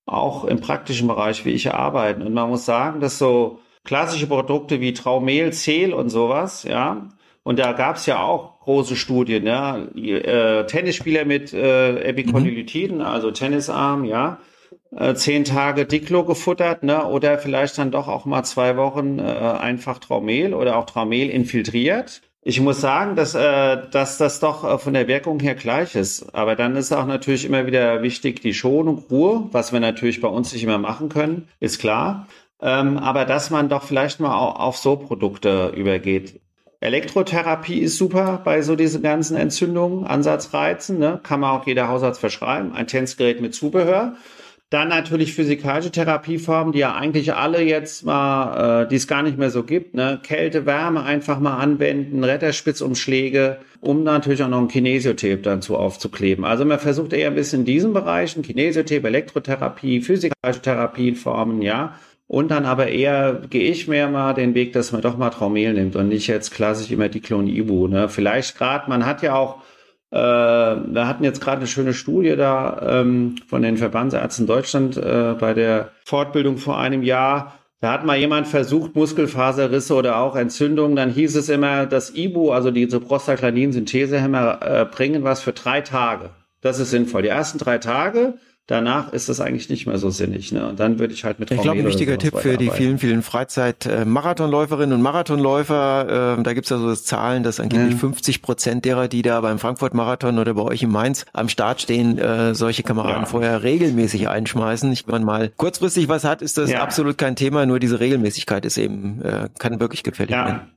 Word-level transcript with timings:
auch 0.05 0.45
im 0.45 0.61
praktischen 0.61 1.07
Bereich 1.07 1.43
wie 1.43 1.53
ich 1.53 1.73
arbeiten. 1.73 2.21
Und 2.21 2.33
man 2.35 2.49
muss 2.49 2.65
sagen, 2.65 2.99
dass 2.99 3.17
so 3.17 3.59
klassische 3.83 4.27
Produkte 4.27 4.79
wie 4.79 4.93
Traumehl, 4.93 5.51
Zehl 5.53 5.93
und 5.93 6.09
sowas, 6.09 6.61
ja, 6.63 7.09
und 7.41 7.57
da 7.57 7.73
gab's 7.73 8.05
ja 8.05 8.21
auch 8.21 8.59
große 8.59 8.95
Studien, 8.95 9.47
ja, 9.47 9.77
äh, 9.95 10.67
Tennisspieler 10.67 11.25
mit 11.25 11.51
äh, 11.51 11.99
Epikondylitiden, 11.99 12.97
mhm. 12.97 13.03
also 13.05 13.31
Tennisarm, 13.31 14.05
ja, 14.05 14.37
äh, 14.95 15.13
zehn 15.13 15.43
Tage 15.43 15.85
Diclo 15.85 16.23
gefuttert, 16.23 16.83
ne? 16.83 17.05
Oder 17.05 17.37
vielleicht 17.37 17.77
dann 17.77 17.91
doch 17.91 18.07
auch 18.07 18.25
mal 18.25 18.43
zwei 18.43 18.77
Wochen 18.77 19.19
äh, 19.19 19.23
einfach 19.23 19.99
Traumel 19.99 20.53
oder 20.53 20.77
auch 20.77 20.85
Traumel 20.85 21.29
infiltriert. 21.29 22.21
Ich 22.47 22.61
muss 22.61 22.79
sagen, 22.79 23.15
dass, 23.15 23.33
äh, 23.33 23.77
dass 23.89 24.19
das 24.19 24.39
doch 24.39 24.63
äh, 24.63 24.77
von 24.77 24.93
der 24.93 25.07
Wirkung 25.07 25.39
her 25.39 25.55
gleich 25.55 25.95
ist. 25.95 26.35
Aber 26.35 26.55
dann 26.55 26.75
ist 26.75 26.93
auch 26.93 27.07
natürlich 27.07 27.43
immer 27.43 27.65
wieder 27.65 28.03
wichtig 28.03 28.39
die 28.41 28.53
Schonung, 28.53 29.03
Ruhe, 29.09 29.49
was 29.51 29.73
wir 29.73 29.79
natürlich 29.79 30.21
bei 30.21 30.27
uns 30.27 30.53
nicht 30.53 30.63
immer 30.63 30.77
machen 30.77 31.09
können, 31.09 31.49
ist 31.59 31.79
klar. 31.79 32.27
Ähm, 32.61 32.99
aber 32.99 33.25
dass 33.25 33.49
man 33.49 33.67
doch 33.67 33.83
vielleicht 33.83 34.19
mal 34.19 34.35
auf, 34.35 34.59
auf 34.59 34.77
so 34.77 34.95
Produkte 34.95 35.73
übergeht. 35.75 36.39
Elektrotherapie 36.81 37.79
ist 37.79 37.97
super 37.97 38.41
bei 38.43 38.61
so 38.61 38.75
diesen 38.75 39.01
ganzen 39.01 39.35
Entzündungen, 39.37 40.05
Ansatzreizen. 40.05 40.99
Ne? 40.99 41.19
Kann 41.23 41.39
man 41.39 41.49
auch 41.49 41.65
jeder 41.65 41.87
Hausarzt 41.87 42.19
verschreiben. 42.19 42.73
Ein 42.73 42.85
Tänzgerät 42.85 43.41
mit 43.41 43.55
Zubehör. 43.55 44.17
Dann 44.71 44.89
natürlich 44.89 45.35
physikalische 45.35 45.91
Therapieformen, 45.91 46.73
die 46.73 46.79
ja 46.79 46.95
eigentlich 46.95 47.33
alle 47.33 47.61
jetzt 47.61 48.03
mal, 48.03 48.83
äh, 48.83 48.87
die 48.87 48.95
es 48.95 49.07
gar 49.07 49.21
nicht 49.21 49.37
mehr 49.37 49.51
so 49.51 49.61
gibt, 49.63 49.93
ne? 49.93 50.19
Kälte, 50.23 50.65
Wärme 50.65 51.03
einfach 51.03 51.39
mal 51.39 51.57
anwenden, 51.57 52.23
Retterspitzumschläge, 52.23 53.59
um 53.79 54.03
natürlich 54.03 54.41
auch 54.41 54.47
noch 54.47 54.59
ein 54.59 54.67
Kinesiotape 54.67 55.37
dann 55.37 55.61
zu 55.61 55.77
aufzukleben. 55.77 56.45
Also 56.45 56.65
man 56.65 56.79
versucht 56.79 57.13
eher 57.13 57.27
ein 57.27 57.35
bisschen 57.35 57.59
in 57.59 57.65
diesen 57.65 57.93
Bereichen, 57.93 58.41
Kinesiotape, 58.41 59.07
Elektrotherapie, 59.07 60.01
physikalische 60.01 60.61
Therapieformen, 60.63 61.61
ja. 61.61 61.95
Und 62.27 62.49
dann 62.49 62.65
aber 62.65 62.87
eher 62.87 63.43
gehe 63.49 63.69
ich 63.69 63.87
mehr 63.87 64.09
mal 64.09 64.33
den 64.33 64.55
Weg, 64.55 64.73
dass 64.73 64.91
man 64.91 65.01
doch 65.01 65.15
mal 65.15 65.29
Traumel 65.29 65.73
nimmt 65.73 65.95
und 65.95 66.07
nicht 66.07 66.25
jetzt 66.27 66.51
klassisch 66.51 66.89
immer 66.89 67.07
Diklon 67.07 67.47
Ibu. 67.47 67.87
Ne? 67.87 68.09
Vielleicht 68.09 68.57
gerade, 68.57 68.89
man 68.89 69.05
hat 69.05 69.21
ja 69.21 69.35
auch 69.35 69.61
wir 70.11 71.07
hatten 71.07 71.23
jetzt 71.23 71.41
gerade 71.41 71.57
eine 71.57 71.67
schöne 71.67 71.93
Studie 71.93 72.35
da 72.35 73.01
ähm, 73.01 73.35
von 73.47 73.61
den 73.61 73.77
Verbandsärzten 73.77 74.47
Deutschland 74.47 74.97
äh, 74.97 75.35
bei 75.37 75.53
der 75.53 75.91
Fortbildung 76.05 76.57
vor 76.57 76.77
einem 76.79 77.03
Jahr. 77.03 77.55
Da 77.81 77.91
hat 77.91 78.05
mal 78.05 78.17
jemand 78.17 78.47
versucht, 78.47 78.95
Muskelfaserrisse 78.95 79.93
oder 79.93 80.17
auch 80.17 80.35
Entzündungen. 80.35 80.95
Dann 80.95 81.11
hieß 81.11 81.35
es 81.35 81.49
immer, 81.49 81.85
dass 81.85 82.15
Ibu, 82.15 82.51
also 82.51 82.71
diese 82.71 82.99
Prostaglandin-Synthesehämmer, 82.99 84.59
äh, 84.61 84.85
bringen 84.85 85.23
was 85.23 85.41
für 85.41 85.53
drei 85.53 85.81
Tage. 85.81 86.29
Das 86.61 86.79
ist 86.79 86.91
sinnvoll. 86.91 87.21
Die 87.21 87.27
ersten 87.27 87.59
drei 87.59 87.77
Tage 87.77 88.35
danach 88.67 89.13
ist 89.13 89.29
das 89.29 89.39
eigentlich 89.39 89.69
nicht 89.69 89.85
mehr 89.85 89.97
so 89.97 90.09
sinnig. 90.09 90.51
Ne? 90.51 90.67
Und 90.67 90.79
dann 90.79 90.97
würde 90.99 91.13
ich 91.13 91.23
halt 91.23 91.39
mit 91.39 91.51
Ich 91.51 91.61
glaube, 91.61 91.79
ein 91.79 91.85
wichtiger 91.85 92.17
Tipp 92.17 92.37
für 92.37 92.57
die 92.57 92.69
vielen, 92.69 92.97
vielen 92.97 93.21
Freizeit-Marathonläuferinnen 93.21 94.93
und 94.93 95.01
Marathonläufer, 95.01 96.37
äh, 96.39 96.43
da 96.43 96.53
gibt's 96.53 96.69
ja 96.69 96.77
so 96.77 96.93
Zahlen, 96.95 97.43
dass 97.43 97.59
angeblich 97.59 97.93
ja. 97.93 97.97
50 97.97 98.41
Prozent 98.41 98.85
derer, 98.85 99.07
die 99.07 99.21
da 99.21 99.39
beim 99.41 99.59
Frankfurt-Marathon 99.59 100.39
oder 100.39 100.53
bei 100.55 100.63
euch 100.63 100.81
in 100.81 100.91
Mainz 100.91 101.25
am 101.33 101.49
Start 101.49 101.81
stehen, 101.81 102.17
äh, 102.17 102.55
solche 102.55 102.83
Kameraden 102.83 103.23
ja. 103.23 103.25
vorher 103.25 103.63
regelmäßig 103.63 104.29
einschmeißen. 104.29 104.91
Ich, 104.91 105.05
wenn 105.07 105.13
man 105.13 105.23
mal 105.23 105.51
kurzfristig 105.55 106.09
was 106.09 106.23
hat, 106.23 106.41
ist 106.41 106.57
das 106.57 106.71
ja. 106.71 106.81
absolut 106.81 107.17
kein 107.17 107.35
Thema, 107.35 107.65
nur 107.65 107.79
diese 107.79 107.99
Regelmäßigkeit 107.99 108.65
ist 108.65 108.77
eben, 108.77 109.21
äh, 109.21 109.49
kann 109.59 109.79
wirklich 109.79 110.03
gefällig 110.03 110.31
werden. 110.31 110.74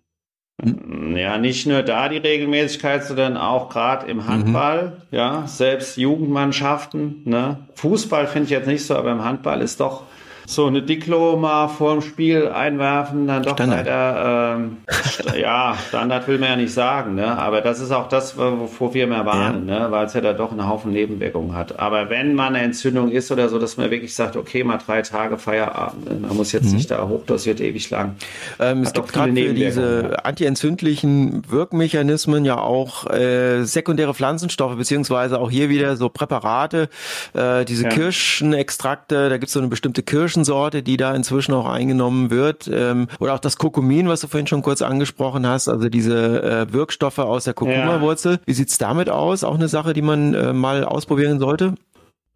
Ja, 0.61 1.39
nicht 1.39 1.67
nur 1.67 1.83
da 1.83 2.09
die 2.09 2.17
Regelmäßigkeit, 2.17 3.05
sondern 3.05 3.37
auch 3.37 3.69
gerade 3.69 4.07
im 4.11 4.27
Handball, 4.27 5.03
mhm. 5.11 5.17
ja, 5.17 5.47
selbst 5.47 5.97
Jugendmannschaften, 5.97 7.23
ne. 7.25 7.59
Fußball 7.75 8.27
finde 8.27 8.47
ich 8.47 8.51
jetzt 8.51 8.67
nicht 8.67 8.85
so, 8.85 8.97
aber 8.97 9.13
im 9.13 9.25
Handball 9.25 9.61
ist 9.61 9.79
doch 9.79 10.03
so 10.49 10.65
eine 10.65 10.81
Diklo 10.81 11.37
mal 11.37 11.69
vor 11.69 11.93
dem 11.93 12.01
Spiel 12.01 12.49
einwerfen, 12.49 13.27
dann 13.27 13.43
doch 13.43 13.53
Standard. 13.53 13.85
leider, 13.85 14.57
ähm, 14.57 14.79
ja, 15.39 15.77
Standard 15.89 16.27
will 16.27 16.39
man 16.39 16.49
ja 16.49 16.57
nicht 16.57 16.73
sagen, 16.73 17.17
ne? 17.17 17.37
aber 17.39 17.61
das 17.61 17.81
ist 17.81 17.91
auch 17.91 18.09
das, 18.09 18.39
wovor 18.39 18.95
wir 18.95 19.07
mehr 19.07 19.27
warnen, 19.27 19.69
ja. 19.69 19.81
ne? 19.81 19.91
weil 19.91 20.07
es 20.07 20.15
ja 20.15 20.23
da 20.23 20.33
doch 20.33 20.51
einen 20.51 20.67
Haufen 20.67 20.91
Nebenwirkungen 20.91 21.55
hat. 21.55 21.79
Aber 21.79 22.09
wenn 22.09 22.35
man 22.35 22.55
eine 22.55 22.65
Entzündung 22.65 23.11
ist 23.11 23.31
oder 23.31 23.51
so, 23.51 23.59
dass 23.59 23.77
man 23.77 23.91
wirklich 23.91 24.15
sagt, 24.15 24.37
okay, 24.37 24.65
mal 24.65 24.79
drei 24.79 25.03
Tage 25.03 25.37
Feierabend, 25.37 26.07
ne? 26.07 26.27
man 26.27 26.35
muss 26.35 26.53
jetzt 26.53 26.71
mhm. 26.71 26.77
nicht 26.77 26.91
da 26.91 27.07
hochdosiert 27.07 27.61
ewig 27.61 27.91
lang. 27.91 28.17
Ähm, 28.59 28.85
es 28.85 28.95
gibt 28.95 29.13
gerade 29.13 29.35
für 29.35 29.53
diese 29.53 30.03
ja. 30.13 30.17
antientzündlichen 30.21 31.43
Wirkmechanismen 31.47 32.47
ja 32.47 32.59
auch 32.59 33.11
äh, 33.11 33.65
sekundäre 33.65 34.15
Pflanzenstoffe, 34.15 34.77
beziehungsweise 34.77 35.41
auch 35.41 35.51
hier 35.51 35.69
wieder 35.69 35.97
so 35.97 36.09
Präparate, 36.09 36.89
äh, 37.35 37.67
diese 37.67 37.83
ja. 37.83 37.91
Kirschenextrakte, 37.91 39.29
da 39.29 39.37
gibt 39.37 39.49
es 39.49 39.53
so 39.53 39.61
eine 39.61 39.69
bestimmte 39.69 40.03
Kirschen 40.03 40.38
Kirschensorte, 40.39 40.83
die 40.83 40.97
da 40.97 41.15
inzwischen 41.15 41.53
auch 41.55 41.67
eingenommen 41.67 42.31
wird. 42.31 42.71
Ähm, 42.73 43.09
oder 43.19 43.35
auch 43.35 43.39
das 43.39 43.59
Kurkumin, 43.59 44.09
was 44.09 44.21
du 44.21 44.29
vorhin 44.29 44.47
schon 44.47 44.63
kurz 44.63 44.83
angesprochen 44.83 45.47
hast, 45.47 45.69
also 45.69 45.89
diese 45.89 46.43
äh, 46.43 46.73
Wirkstoffe 46.73 47.19
aus 47.19 47.45
der 47.45 47.55
Kurkuma-Wurzel. 47.55 48.33
Ja. 48.33 48.39
Wie 48.47 48.53
sieht's 48.53 48.79
damit 48.79 49.11
aus? 49.11 49.45
Auch 49.45 49.57
eine 49.57 49.69
Sache, 49.69 49.93
die 49.93 50.03
man 50.03 50.35
äh, 50.35 50.53
mal 50.53 50.85
ausprobieren 50.85 51.39
sollte? 51.39 51.75